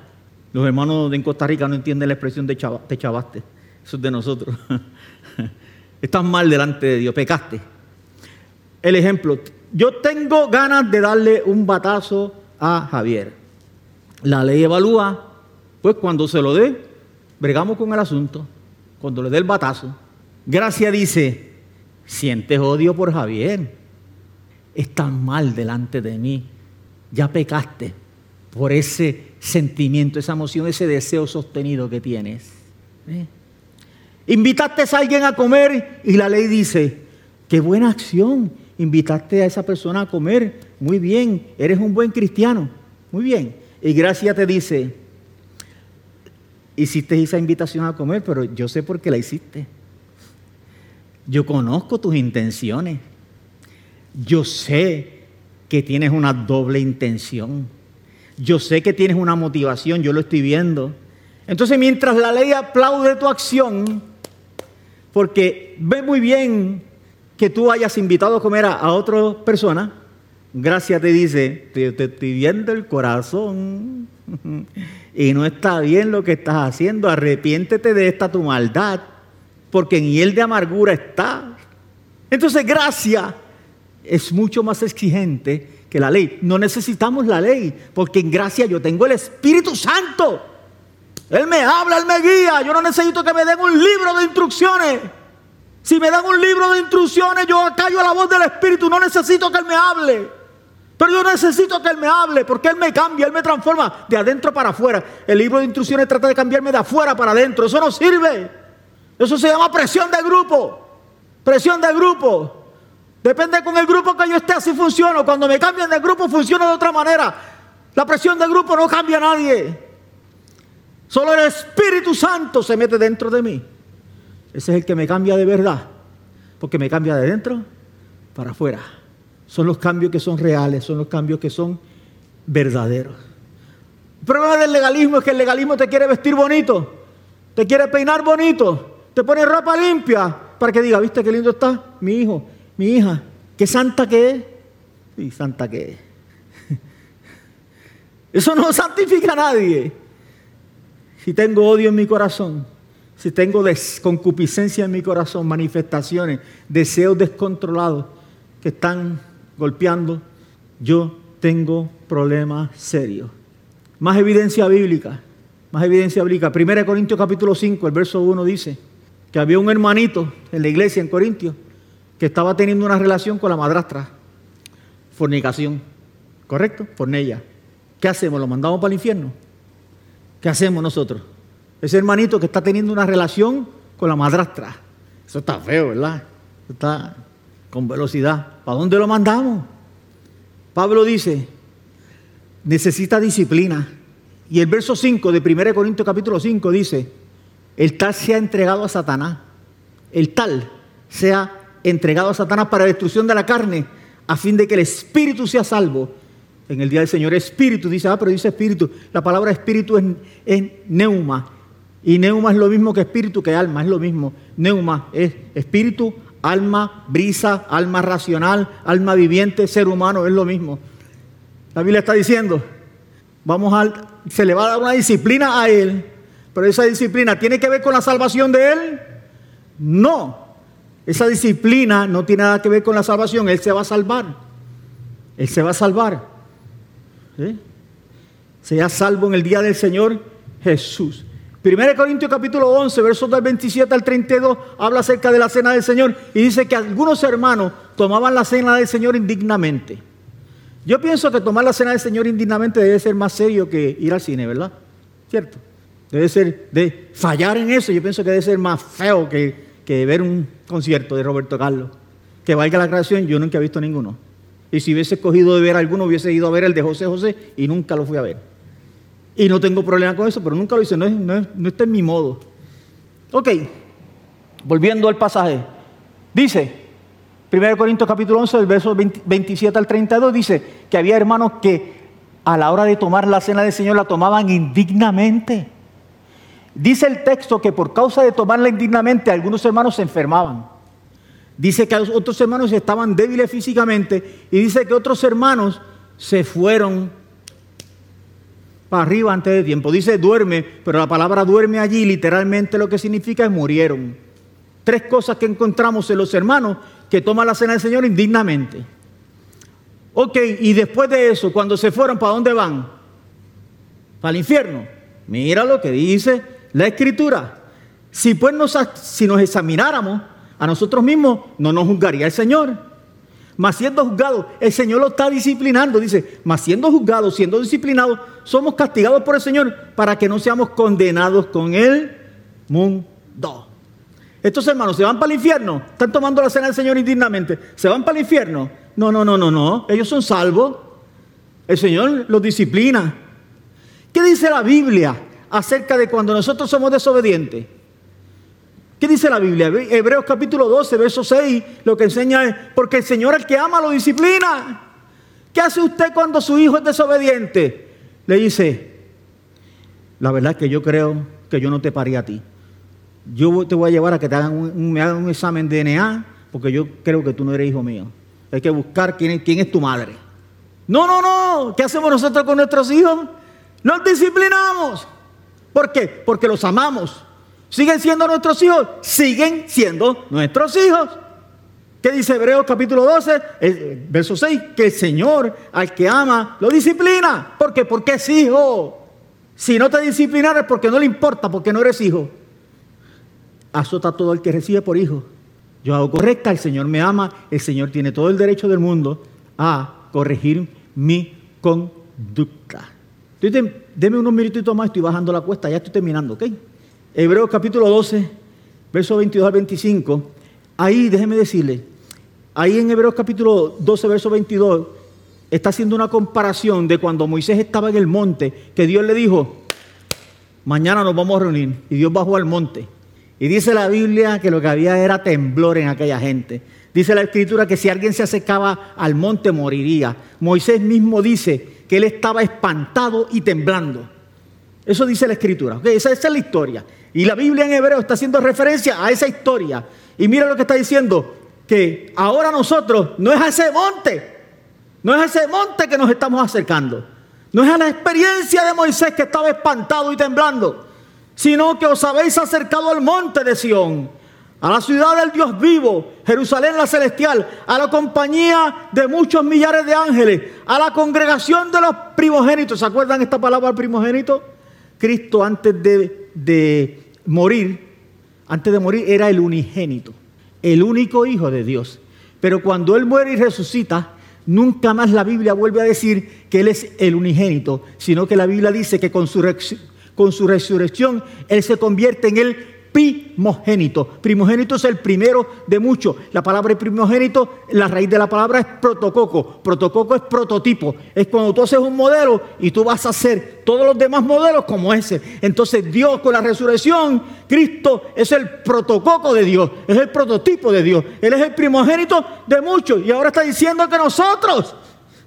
[0.53, 3.43] Los hermanos de Costa Rica no entienden la expresión de te chavaste.
[3.85, 4.57] Eso es de nosotros.
[6.03, 7.61] Estás mal delante de Dios, pecaste.
[8.83, 9.39] El ejemplo,
[9.73, 13.35] yo tengo ganas de darle un batazo a Javier.
[14.23, 15.27] La ley evalúa,
[15.83, 16.83] pues cuando se lo dé,
[17.39, 18.47] bregamos con el asunto.
[19.01, 19.95] Cuando le dé el batazo.
[20.47, 21.51] Gracia dice,
[22.11, 23.73] Sientes odio por Javier.
[24.75, 26.45] Estás mal delante de mí.
[27.13, 27.95] Ya pecaste
[28.51, 32.51] por ese sentimiento, esa emoción, ese deseo sostenido que tienes.
[33.07, 33.27] ¿Eh?
[34.27, 36.99] Invitaste a alguien a comer y la ley dice,
[37.47, 38.51] qué buena acción.
[38.77, 40.59] Invitaste a esa persona a comer.
[40.81, 42.69] Muy bien, eres un buen cristiano.
[43.13, 43.55] Muy bien.
[43.81, 44.97] Y gracia te dice,
[46.75, 49.69] hiciste esa invitación a comer, pero yo sé por qué la hiciste.
[51.31, 52.99] Yo conozco tus intenciones.
[54.27, 55.21] Yo sé
[55.69, 57.69] que tienes una doble intención.
[58.37, 60.93] Yo sé que tienes una motivación, yo lo estoy viendo.
[61.47, 64.03] Entonces mientras la ley aplaude tu acción,
[65.13, 66.83] porque ve muy bien
[67.37, 69.93] que tú hayas invitado a comer a, otra persona,
[70.53, 74.09] gracias te dice, te, te estoy viendo el corazón
[75.15, 79.01] y no está bien lo que estás haciendo, arrepiéntete de esta tu maldad
[79.71, 81.57] porque en hiel de amargura está.
[82.31, 83.35] Entonces gracia
[84.05, 86.39] es mucho más exigente que la ley.
[86.43, 90.47] No necesitamos la ley, porque en gracia yo tengo el Espíritu Santo.
[91.29, 92.63] Él me habla, Él me guía.
[92.63, 95.01] Yo no necesito que me den un libro de instrucciones.
[95.83, 98.91] Si me dan un libro de instrucciones, yo callo la voz del Espíritu.
[98.91, 100.29] No necesito que Él me hable.
[100.97, 104.17] Pero yo necesito que Él me hable, porque Él me cambia, Él me transforma de
[104.17, 105.03] adentro para afuera.
[105.27, 107.65] El libro de instrucciones trata de cambiarme de afuera para adentro.
[107.65, 108.51] Eso no sirve.
[109.21, 110.81] Eso se llama presión de grupo.
[111.45, 112.65] Presión de grupo.
[113.23, 115.23] Depende con el grupo que yo esté, así funciona.
[115.23, 117.35] Cuando me cambian de grupo, funciona de otra manera.
[117.95, 119.79] La presión de grupo no cambia a nadie.
[121.07, 123.63] Solo el Espíritu Santo se mete dentro de mí.
[124.55, 125.83] Ese es el que me cambia de verdad.
[126.59, 127.63] Porque me cambia de dentro
[128.35, 128.81] para afuera.
[129.47, 131.79] Son los cambios que son reales, son los cambios que son
[132.47, 133.17] verdaderos.
[134.21, 137.05] El problema del legalismo es que el legalismo te quiere vestir bonito,
[137.55, 138.90] te quiere peinar bonito,
[139.21, 141.97] te pone ropa limpia para que diga, ¿viste qué lindo está?
[142.01, 142.43] Mi hijo,
[142.79, 143.23] mi hija,
[143.55, 144.45] qué santa que es.
[145.19, 145.99] Y santa que es.
[148.33, 149.93] Eso no santifica a nadie.
[151.23, 152.65] Si tengo odio en mi corazón,
[153.15, 153.63] si tengo
[154.01, 158.07] concupiscencia en mi corazón, manifestaciones, deseos descontrolados
[158.63, 159.21] que están
[159.59, 160.23] golpeando,
[160.79, 163.31] yo tengo problemas serios.
[163.99, 165.21] Más evidencia bíblica,
[165.73, 166.51] más evidencia bíblica.
[166.55, 168.79] 1 Corintios capítulo 5, el verso 1 dice,
[169.33, 171.55] que había un hermanito en la iglesia en Corintios
[172.19, 174.11] que estaba teniendo una relación con la madrastra.
[175.17, 175.81] Fornicación.
[176.47, 176.87] ¿Correcto?
[177.15, 177.43] ella.
[178.01, 178.41] ¿Qué hacemos?
[178.41, 179.33] ¿Lo mandamos para el infierno?
[180.41, 181.23] ¿Qué hacemos nosotros?
[181.81, 184.77] Ese hermanito que está teniendo una relación con la madrastra.
[185.27, 186.25] Eso está feo, ¿verdad?
[186.69, 187.17] está
[187.69, 188.59] con velocidad.
[188.65, 189.65] ¿Para dónde lo mandamos?
[190.75, 191.49] Pablo dice,
[192.65, 193.89] necesita disciplina.
[194.51, 197.13] Y el verso 5 de 1 Corintios capítulo 5 dice,
[197.77, 199.39] el tal se ha entregado a Satanás.
[200.13, 200.71] El tal
[201.09, 201.53] se ha
[201.83, 203.87] entregado a Satanás para destrucción de la carne,
[204.27, 206.11] a fin de que el espíritu sea salvo
[206.69, 207.35] en el día del Señor.
[207.35, 208.91] Espíritu, dice, ah, pero dice espíritu.
[209.13, 210.05] La palabra espíritu es,
[210.47, 211.51] es neuma.
[212.03, 214.33] Y neuma es lo mismo que espíritu, que alma, es lo mismo.
[214.57, 220.79] Neuma es espíritu, alma, brisa, alma racional, alma viviente, ser humano, es lo mismo.
[221.75, 222.63] La Biblia está diciendo,
[223.45, 226.05] vamos a, se le va a dar una disciplina a él,
[226.53, 229.01] pero esa disciplina tiene que ver con la salvación de él.
[229.79, 230.51] No,
[231.07, 234.27] esa disciplina no tiene nada que ver con la salvación, él se va a salvar.
[235.37, 236.29] Él se va a salvar.
[238.63, 240.21] Sea salvo en el día del Señor
[240.63, 241.25] Jesús.
[241.63, 245.83] 1 Corintios capítulo 11, versos del 27 al 32, habla acerca de la cena del
[245.83, 249.99] Señor y dice que algunos hermanos tomaban la cena del Señor indignamente.
[250.87, 254.13] Yo pienso que tomar la cena del Señor indignamente debe ser más serio que ir
[254.15, 254.73] al cine, ¿verdad?
[255.29, 255.59] ¿Cierto?
[256.11, 257.93] Debe ser de fallar en eso.
[257.93, 259.55] Yo pienso que debe ser más feo que,
[259.85, 261.91] que ver un concierto de Roberto Carlos.
[262.45, 264.17] Que valga la creación, yo nunca he visto ninguno.
[264.73, 267.37] Y si hubiese escogido de ver alguno, hubiese ido a ver el de José José
[267.57, 268.39] y nunca lo fui a ver.
[269.37, 271.93] Y no tengo problema con eso, pero nunca lo hice, no, no, no está en
[271.93, 272.41] mi modo.
[273.33, 273.49] Ok,
[274.65, 275.65] volviendo al pasaje.
[276.35, 276.73] Dice,
[277.53, 282.01] 1 Corintios capítulo 11, del verso 27 al 32, dice que había hermanos que
[282.45, 285.69] a la hora de tomar la cena del Señor la tomaban indignamente.
[286.75, 290.67] Dice el texto que por causa de tomarla indignamente algunos hermanos se enfermaban.
[291.57, 295.81] Dice que otros hermanos estaban débiles físicamente y dice que otros hermanos
[296.17, 297.11] se fueron
[298.89, 299.93] para arriba antes de tiempo.
[299.93, 304.17] Dice duerme, pero la palabra duerme allí literalmente lo que significa es murieron.
[304.85, 306.79] Tres cosas que encontramos en los hermanos
[307.11, 308.85] que toman la cena del Señor indignamente.
[310.15, 312.89] Ok, y después de eso, cuando se fueron, ¿para dónde van?
[314.21, 314.87] Para el infierno.
[315.27, 316.43] Mira lo que dice
[316.73, 317.59] la Escritura.
[318.11, 320.21] Si pues nos, si nos examináramos
[320.59, 322.91] a nosotros mismos, no nos juzgaría el Señor.
[323.57, 326.01] Mas siendo juzgado, el Señor lo está disciplinando.
[326.01, 330.71] Dice, mas siendo juzgado, siendo disciplinado, somos castigados por el Señor para que no seamos
[330.71, 332.17] condenados con el
[332.69, 333.67] mundo.
[334.43, 337.89] Estos hermanos se van para el infierno, están tomando la cena del Señor indignamente, se
[337.89, 338.71] van para el infierno.
[338.97, 340.77] No, no, no, no, no, ellos son salvos.
[341.69, 343.15] El Señor los disciplina.
[344.13, 345.15] ¿Qué dice la Biblia
[345.51, 347.67] acerca de cuando nosotros somos desobedientes?
[349.01, 349.69] ¿Qué dice la Biblia?
[349.69, 353.81] Hebreos capítulo 12, verso 6, lo que enseña es, porque el Señor el que ama
[353.81, 354.89] lo disciplina.
[355.55, 357.89] ¿Qué hace usted cuando su hijo es desobediente?
[358.27, 358.91] Le dice,
[360.21, 362.43] la verdad es que yo creo que yo no te parí a ti.
[363.35, 365.83] Yo te voy a llevar a que te hagan un, me hagan un examen de
[365.83, 368.07] DNA, porque yo creo que tú no eres hijo mío.
[368.53, 370.15] Hay que buscar quién es, quién es tu madre.
[370.87, 371.75] No, no, no.
[371.75, 373.27] ¿Qué hacemos nosotros con nuestros hijos?
[373.83, 375.07] Los disciplinamos.
[375.73, 376.07] ¿Por qué?
[376.07, 377.25] Porque los amamos.
[377.69, 378.89] ¿Siguen siendo nuestros hijos?
[379.01, 381.09] Siguen siendo nuestros hijos.
[382.03, 384.61] ¿Qué dice Hebreos capítulo 12, eh, verso 6?
[384.75, 387.55] Que el Señor al que ama lo disciplina.
[387.59, 387.85] ¿Por qué?
[387.85, 389.07] Porque es hijo.
[389.55, 392.31] Si no te disciplinaras es porque no le importa, porque no eres hijo.
[393.73, 395.23] Azota todo el que recibe por hijo.
[395.85, 399.23] Yo hago correcta, el Señor me ama, el Señor tiene todo el derecho del mundo
[399.59, 402.89] a corregir mi conducta.
[404.01, 406.45] Deme unos minutitos más, estoy bajando la cuesta, ya estoy terminando, ¿ok?
[407.15, 408.31] Hebreos capítulo 12,
[408.91, 410.31] versos 22 al 25.
[410.79, 411.85] Ahí, déjeme decirle,
[412.55, 414.87] ahí en Hebreos capítulo 12, verso 22,
[415.51, 419.57] está haciendo una comparación de cuando Moisés estaba en el monte, que Dios le dijo,
[420.65, 421.75] mañana nos vamos a reunir.
[421.91, 422.89] Y Dios bajó al monte.
[423.39, 426.63] Y dice la Biblia que lo que había era temblor en aquella gente.
[426.95, 430.17] Dice la escritura que si alguien se acercaba al monte moriría.
[430.41, 434.09] Moisés mismo dice que él estaba espantado y temblando.
[434.87, 435.81] Eso dice la escritura.
[435.83, 436.85] esa, esa, es la historia.
[437.13, 439.85] Y la Biblia en hebreo está haciendo referencia a esa historia.
[440.17, 441.35] Y mira lo que está diciendo,
[441.67, 444.39] que ahora nosotros no es a ese monte,
[445.03, 447.05] no es a ese monte que nos estamos acercando.
[447.53, 450.87] No es a la experiencia de Moisés que estaba espantado y temblando,
[451.35, 454.09] sino que os habéis acercado al monte de Sión,
[454.61, 459.87] a la ciudad del Dios vivo, Jerusalén la celestial, a la compañía de muchos millares
[459.87, 462.79] de ángeles, a la congregación de los primogénitos.
[462.79, 464.43] ¿Se acuerdan esta palabra primogénito?
[464.99, 467.89] Cristo antes de, morir
[468.47, 470.13] antes de morir, era el unigénito,
[470.61, 472.01] el único hijo de Dios.
[472.41, 476.69] Pero cuando Él muere y resucita, nunca más la Biblia vuelve a decir que Él
[476.69, 479.41] es el unigénito, sino que la Biblia dice que con su,
[480.17, 482.57] con su resurrección Él se convierte en el
[482.93, 484.07] primogénito.
[484.07, 486.17] Primogénito es el primero de muchos.
[486.33, 489.61] La palabra primogénito, la raíz de la palabra es protococo.
[489.63, 490.95] Protococo es prototipo.
[491.15, 494.65] Es cuando tú haces un modelo y tú vas a hacer todos los demás modelos
[494.65, 495.21] como ese.
[495.41, 499.71] Entonces Dios con la resurrección, Cristo es el protococo de Dios.
[499.87, 501.05] Es el prototipo de Dios.
[501.21, 503.05] Él es el primogénito de muchos.
[503.05, 504.75] Y ahora está diciendo que nosotros,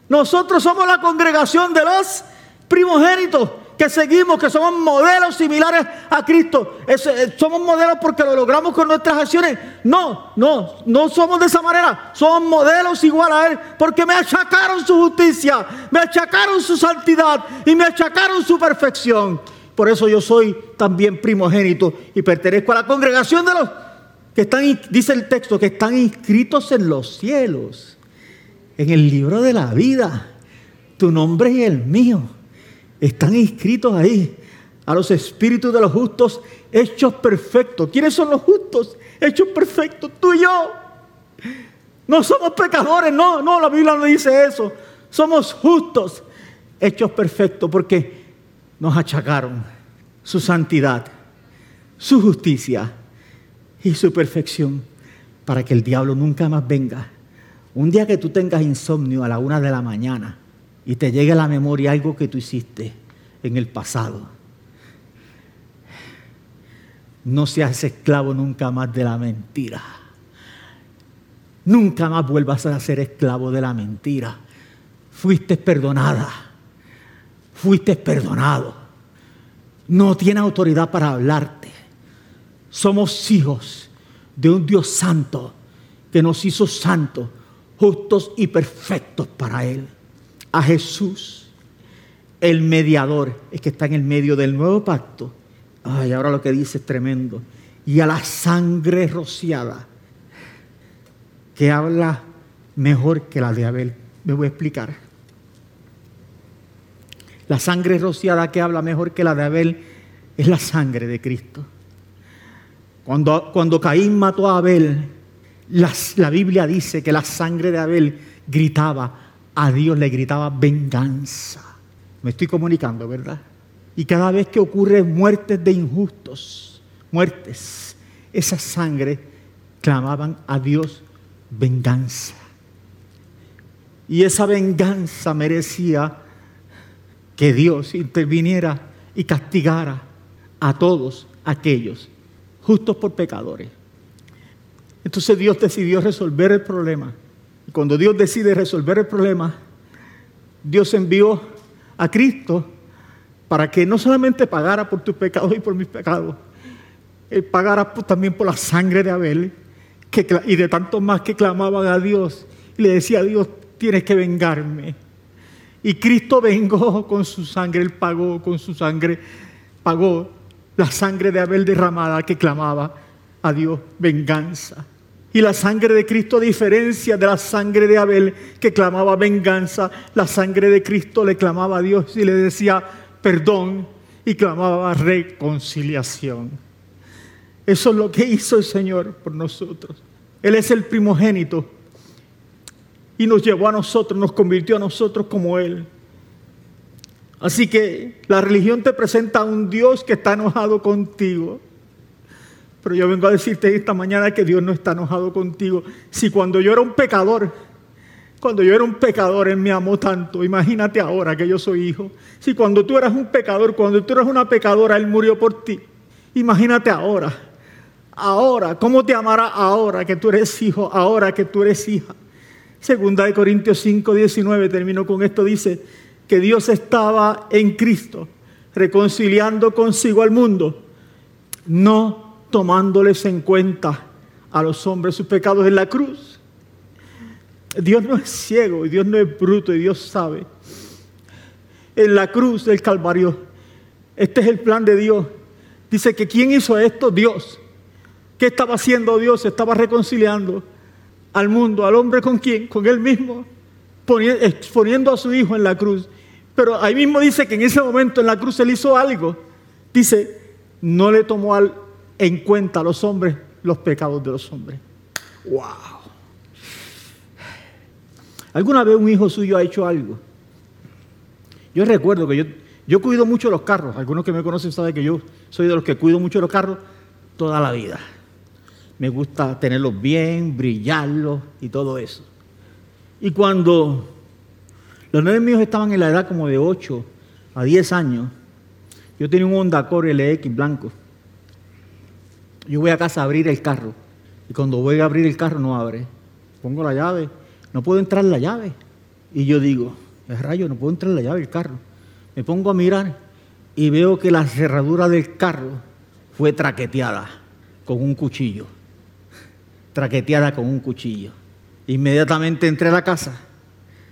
[0.09, 2.23] nosotros somos la congregación de los
[2.67, 6.79] primogénitos que seguimos, que somos modelos similares a Cristo.
[6.87, 6.97] Eh,
[7.37, 9.57] somos modelos porque lo logramos con nuestras acciones.
[9.83, 12.11] No, no, no somos de esa manera.
[12.13, 17.75] Somos modelos igual a Él porque me achacaron su justicia, me achacaron su santidad y
[17.75, 19.41] me achacaron su perfección.
[19.75, 23.69] Por eso yo soy también primogénito y pertenezco a la congregación de los
[24.35, 27.97] que están, dice el texto, que están inscritos en los cielos,
[28.77, 30.27] en el libro de la vida.
[30.97, 32.21] Tu nombre y el mío
[33.05, 34.33] están inscritos ahí
[34.85, 36.39] a los espíritus de los justos
[36.71, 37.89] hechos perfectos.
[37.91, 38.97] ¿Quiénes son los justos?
[39.19, 40.71] Hechos perfectos, tú y yo.
[42.07, 44.71] No somos pecadores, no, no, la Biblia no dice eso.
[45.09, 46.23] Somos justos,
[46.79, 48.23] hechos perfectos, porque
[48.79, 49.63] nos achacaron
[50.23, 51.05] su santidad,
[51.97, 52.89] su justicia
[53.83, 54.81] y su perfección
[55.43, 57.09] para que el diablo nunca más venga.
[57.75, 60.37] Un día que tú tengas insomnio a la una de la mañana,
[60.85, 62.93] y te llegue a la memoria algo que tú hiciste
[63.41, 64.27] en el pasado.
[67.25, 69.81] No seas esclavo nunca más de la mentira.
[71.65, 74.37] Nunca más vuelvas a ser esclavo de la mentira.
[75.11, 76.29] Fuiste perdonada.
[77.53, 78.75] Fuiste perdonado.
[79.87, 81.71] No tiene autoridad para hablarte.
[82.69, 83.89] Somos hijos
[84.35, 85.53] de un Dios santo
[86.11, 87.29] que nos hizo santos,
[87.77, 89.87] justos y perfectos para Él
[90.53, 91.47] a Jesús,
[92.39, 95.33] el mediador, es que está en el medio del nuevo pacto.
[95.83, 97.41] Ay, ahora lo que dice es tremendo.
[97.85, 99.87] Y a la sangre rociada,
[101.55, 102.21] que habla
[102.75, 103.93] mejor que la de Abel.
[104.23, 104.93] Me voy a explicar.
[107.47, 109.83] La sangre rociada que habla mejor que la de Abel
[110.37, 111.65] es la sangre de Cristo.
[113.03, 115.09] Cuando, cuando Caín mató a Abel,
[115.69, 119.22] la Biblia dice que la sangre de Abel gritaba,
[119.55, 121.61] a Dios le gritaba venganza.
[122.21, 123.39] Me estoy comunicando, ¿verdad?
[123.95, 126.81] Y cada vez que ocurre muertes de injustos,
[127.11, 127.95] muertes,
[128.31, 129.19] esa sangre
[129.81, 131.03] clamaban a Dios
[131.49, 132.33] venganza.
[134.07, 136.17] Y esa venganza merecía
[137.35, 140.01] que Dios interviniera y castigara
[140.59, 142.09] a todos aquellos
[142.61, 143.69] justos por pecadores.
[145.03, 147.13] Entonces Dios decidió resolver el problema
[147.67, 149.55] y cuando Dios decide resolver el problema,
[150.63, 151.41] Dios envió
[151.97, 152.69] a Cristo
[153.47, 156.35] para que no solamente pagara por tus pecados y por mis pecados,
[157.29, 159.51] Él pagara también por la sangre de Abel
[160.45, 162.45] y de tantos más que clamaban a Dios
[162.77, 163.47] y le decía a Dios,
[163.77, 164.95] tienes que vengarme.
[165.81, 169.19] Y Cristo vengó con su sangre, Él pagó con su sangre,
[169.83, 170.31] pagó
[170.77, 172.95] la sangre de Abel derramada que clamaba
[173.41, 174.85] a Dios venganza.
[175.33, 180.27] Y la sangre de Cristo, diferencia de la sangre de Abel, que clamaba venganza, la
[180.27, 182.83] sangre de Cristo le clamaba a Dios y le decía
[183.21, 183.87] perdón
[184.23, 186.51] y clamaba reconciliación.
[187.65, 190.03] Eso es lo que hizo el Señor por nosotros.
[190.43, 191.65] Él es el primogénito
[193.17, 195.85] y nos llevó a nosotros, nos convirtió a nosotros como Él.
[197.39, 201.59] Así que la religión te presenta a un Dios que está enojado contigo
[202.83, 205.83] pero yo vengo a decirte esta mañana que Dios no está enojado contigo.
[206.09, 207.49] Si cuando yo era un pecador,
[208.41, 210.43] cuando yo era un pecador, Él me amó tanto.
[210.43, 212.11] Imagínate ahora que yo soy hijo.
[212.39, 215.79] Si cuando tú eras un pecador, cuando tú eras una pecadora, Él murió por ti.
[216.33, 217.33] Imagínate ahora.
[218.11, 222.13] Ahora, ¿cómo te amará ahora que tú eres hijo, ahora que tú eres hija?
[222.81, 225.81] Segunda de Corintios 5, 19, termino con esto, dice
[226.27, 228.27] que Dios estaba en Cristo,
[228.75, 230.83] reconciliando consigo al mundo,
[231.65, 233.99] no tomándoles en cuenta
[234.51, 236.39] a los hombres sus pecados en la cruz.
[237.75, 240.45] Dios no es ciego y Dios no es bruto y Dios sabe.
[241.95, 243.35] En la cruz del Calvario,
[244.15, 245.25] este es el plan de Dios.
[245.89, 247.09] Dice que ¿quién hizo esto?
[247.09, 247.59] Dios.
[248.37, 249.43] ¿Qué estaba haciendo Dios?
[249.45, 250.61] Estaba reconciliando
[251.33, 252.67] al mundo, al hombre con quién?
[252.67, 253.47] Con él mismo,
[254.41, 256.07] exponiendo a su hijo en la cruz.
[256.53, 259.35] Pero ahí mismo dice que en ese momento en la cruz él hizo algo.
[259.91, 260.39] Dice,
[260.81, 261.82] no le tomó al
[262.17, 264.79] en cuenta a los hombres los pecados de los hombres.
[265.45, 265.63] ¡Wow!
[268.53, 270.19] ¿Alguna vez un hijo suyo ha hecho algo?
[271.73, 272.43] Yo recuerdo que yo,
[272.85, 273.95] yo cuido mucho los carros.
[273.95, 276.77] Algunos que me conocen saben que yo soy de los que cuido mucho los carros
[277.35, 277.99] toda la vida.
[278.99, 282.23] Me gusta tenerlos bien, brillarlos y todo eso.
[283.19, 284.07] Y cuando
[285.11, 287.05] los nueve míos estaban en la edad como de 8
[287.55, 288.29] a 10 años,
[289.19, 290.91] yo tenía un Honda Accord LX blanco.
[292.67, 293.93] Yo voy a casa a abrir el carro.
[294.49, 296.05] Y cuando voy a abrir el carro no abre.
[296.61, 297.29] Pongo la llave.
[297.73, 298.71] No puedo entrar la llave.
[299.33, 299.95] Y yo digo,
[300.29, 301.79] es rayo, no puedo entrar la llave del carro.
[302.35, 303.17] Me pongo a mirar
[303.75, 305.71] y veo que la cerradura del carro
[306.37, 307.27] fue traqueteada
[307.85, 308.65] con un cuchillo.
[309.93, 311.31] Traqueteada con un cuchillo.
[311.87, 313.39] Inmediatamente entré a la casa,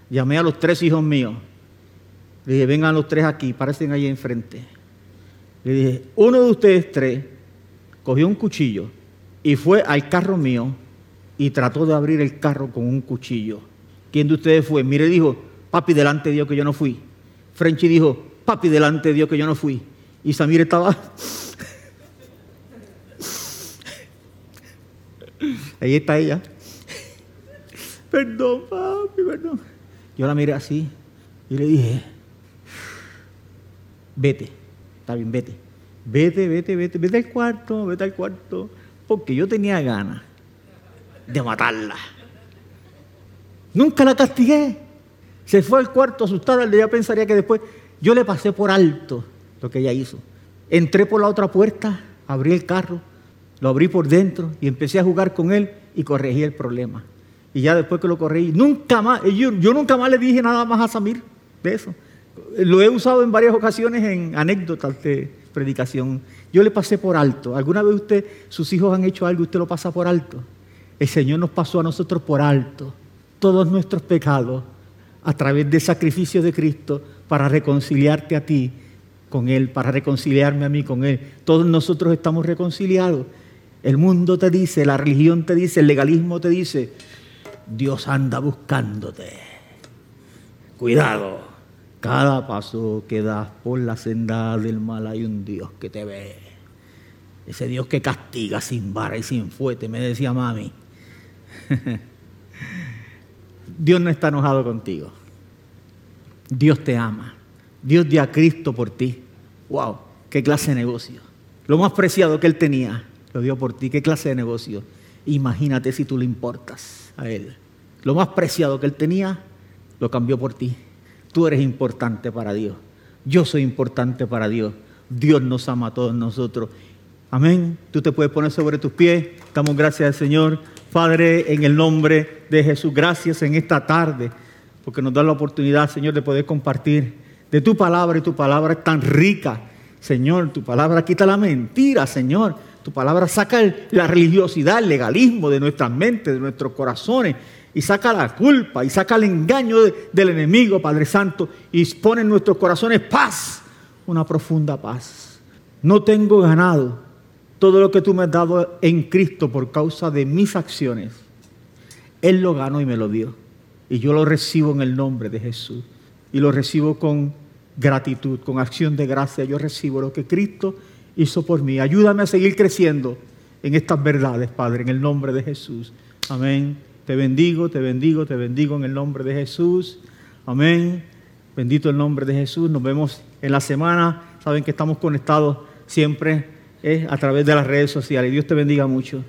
[0.10, 1.36] llamé a los tres hijos míos.
[2.45, 4.64] Le dije, vengan los tres aquí, parecen ahí enfrente.
[5.64, 7.24] Le dije, uno de ustedes tres
[8.04, 8.89] cogió un cuchillo
[9.43, 10.76] y fue al carro mío
[11.38, 13.62] y trató de abrir el carro con un cuchillo.
[14.12, 14.84] ¿Quién de ustedes fue?
[14.84, 15.36] Mire, dijo,
[15.72, 16.99] papi, delante de Dios que yo no fui.
[17.54, 19.82] Frenchy dijo, papi, delante de Dios que yo no fui.
[20.24, 20.95] Y Samir estaba...
[25.80, 26.39] Ahí está ella.
[28.12, 29.60] Perdón, papi, perdón.
[30.18, 30.88] Yo la miré así
[31.49, 32.04] y le dije,
[34.16, 34.52] vete,
[34.99, 35.71] está bien, vete.
[36.06, 38.70] Vete, vete, vete, vete al cuarto, vete al cuarto.
[39.08, 40.22] Porque yo tenía ganas
[41.28, 41.95] de matarla.
[43.74, 44.78] Nunca la castigué.
[45.45, 46.64] Se fue al cuarto asustada.
[46.64, 47.62] Ella pensaría que después
[47.99, 49.24] yo le pasé por alto
[49.62, 50.18] lo que ella hizo.
[50.70, 53.02] Entré por la otra puerta, abrí el carro,
[53.60, 57.04] lo abrí por dentro y empecé a jugar con él y corregí el problema.
[57.54, 60.64] Y ya después que lo corregí, nunca más, yo, yo nunca más le dije nada
[60.66, 61.22] más a Samir
[61.62, 61.93] de eso.
[62.58, 66.22] Lo he usado en varias ocasiones en anécdotas de predicación.
[66.52, 67.56] Yo le pasé por alto.
[67.56, 70.43] ¿Alguna vez usted, sus hijos han hecho algo y usted lo pasa por alto?
[70.99, 72.93] El Señor nos pasó a nosotros por alto
[73.39, 74.64] todos nuestros pecados
[75.24, 78.72] a través del sacrificio de Cristo para reconciliarte a ti
[79.30, 81.20] con Él, para reconciliarme a mí con Él.
[81.43, 83.26] Todos nosotros estamos reconciliados.
[83.82, 86.93] El mundo te dice, la religión te dice, el legalismo te dice,
[87.66, 89.32] Dios anda buscándote.
[90.78, 91.51] Cuidado,
[92.02, 96.36] cada paso que das por la senda del mal hay un Dios que te ve.
[97.45, 100.72] Ese Dios que castiga sin vara y sin fuete, me decía mami.
[103.78, 105.12] Dios no está enojado contigo.
[106.49, 107.36] Dios te ama.
[107.84, 109.22] Dios dio a Cristo por ti.
[109.70, 109.97] ¡Wow!
[110.30, 111.22] ¡Qué clase de negocio!
[111.68, 113.91] Lo más preciado que Él tenía, lo dio por ti.
[113.91, 114.84] ¿Qué clase de negocio?
[115.28, 117.56] Imagínate si tú le importas a Él.
[118.02, 119.39] Lo más preciado que Él tenía,
[119.99, 120.76] lo cambió por ti.
[121.32, 122.76] Tú eres importante para Dios.
[123.26, 124.74] Yo soy importante para Dios.
[125.10, 126.70] Dios nos ama a todos nosotros.
[127.30, 127.78] Amén.
[127.92, 129.28] Tú te puedes poner sobre tus pies.
[129.54, 130.60] Damos gracias al Señor.
[130.92, 134.30] Padre, en el nombre de Jesús, gracias en esta tarde,
[134.84, 137.14] porque nos da la oportunidad, Señor, de poder compartir
[137.50, 139.62] de tu palabra y tu palabra es tan rica.
[140.02, 142.56] Señor, tu palabra quita la mentira, Señor.
[142.84, 143.62] Tu palabra saca
[143.92, 147.36] la religiosidad, el legalismo de nuestras mentes, de nuestros corazones,
[147.74, 149.78] y saca la culpa, y saca el engaño
[150.12, 153.62] del enemigo, Padre Santo, y pone en nuestros corazones paz,
[154.06, 155.40] una profunda paz.
[155.82, 157.00] No tengo ganado
[157.60, 161.14] todo lo que tú me has dado en Cristo por causa de mis acciones.
[162.22, 163.36] Él lo ganó y me lo dio.
[163.90, 165.84] Y yo lo recibo en el nombre de Jesús.
[166.34, 167.34] Y lo recibo con
[167.78, 169.44] gratitud, con acción de gracia.
[169.44, 170.76] Yo recibo lo que Cristo
[171.16, 171.80] hizo por mí.
[171.80, 173.18] Ayúdame a seguir creciendo
[173.64, 175.94] en estas verdades, Padre, en el nombre de Jesús.
[176.30, 176.91] Amén.
[177.06, 179.99] Te bendigo, te bendigo, te bendigo en el nombre de Jesús.
[180.45, 181.04] Amén.
[181.56, 182.70] Bendito el nombre de Jesús.
[182.70, 184.38] Nos vemos en la semana.
[184.43, 186.45] Saben que estamos conectados siempre
[187.10, 188.32] a través de las redes sociales.
[188.32, 189.24] Dios te bendiga mucho.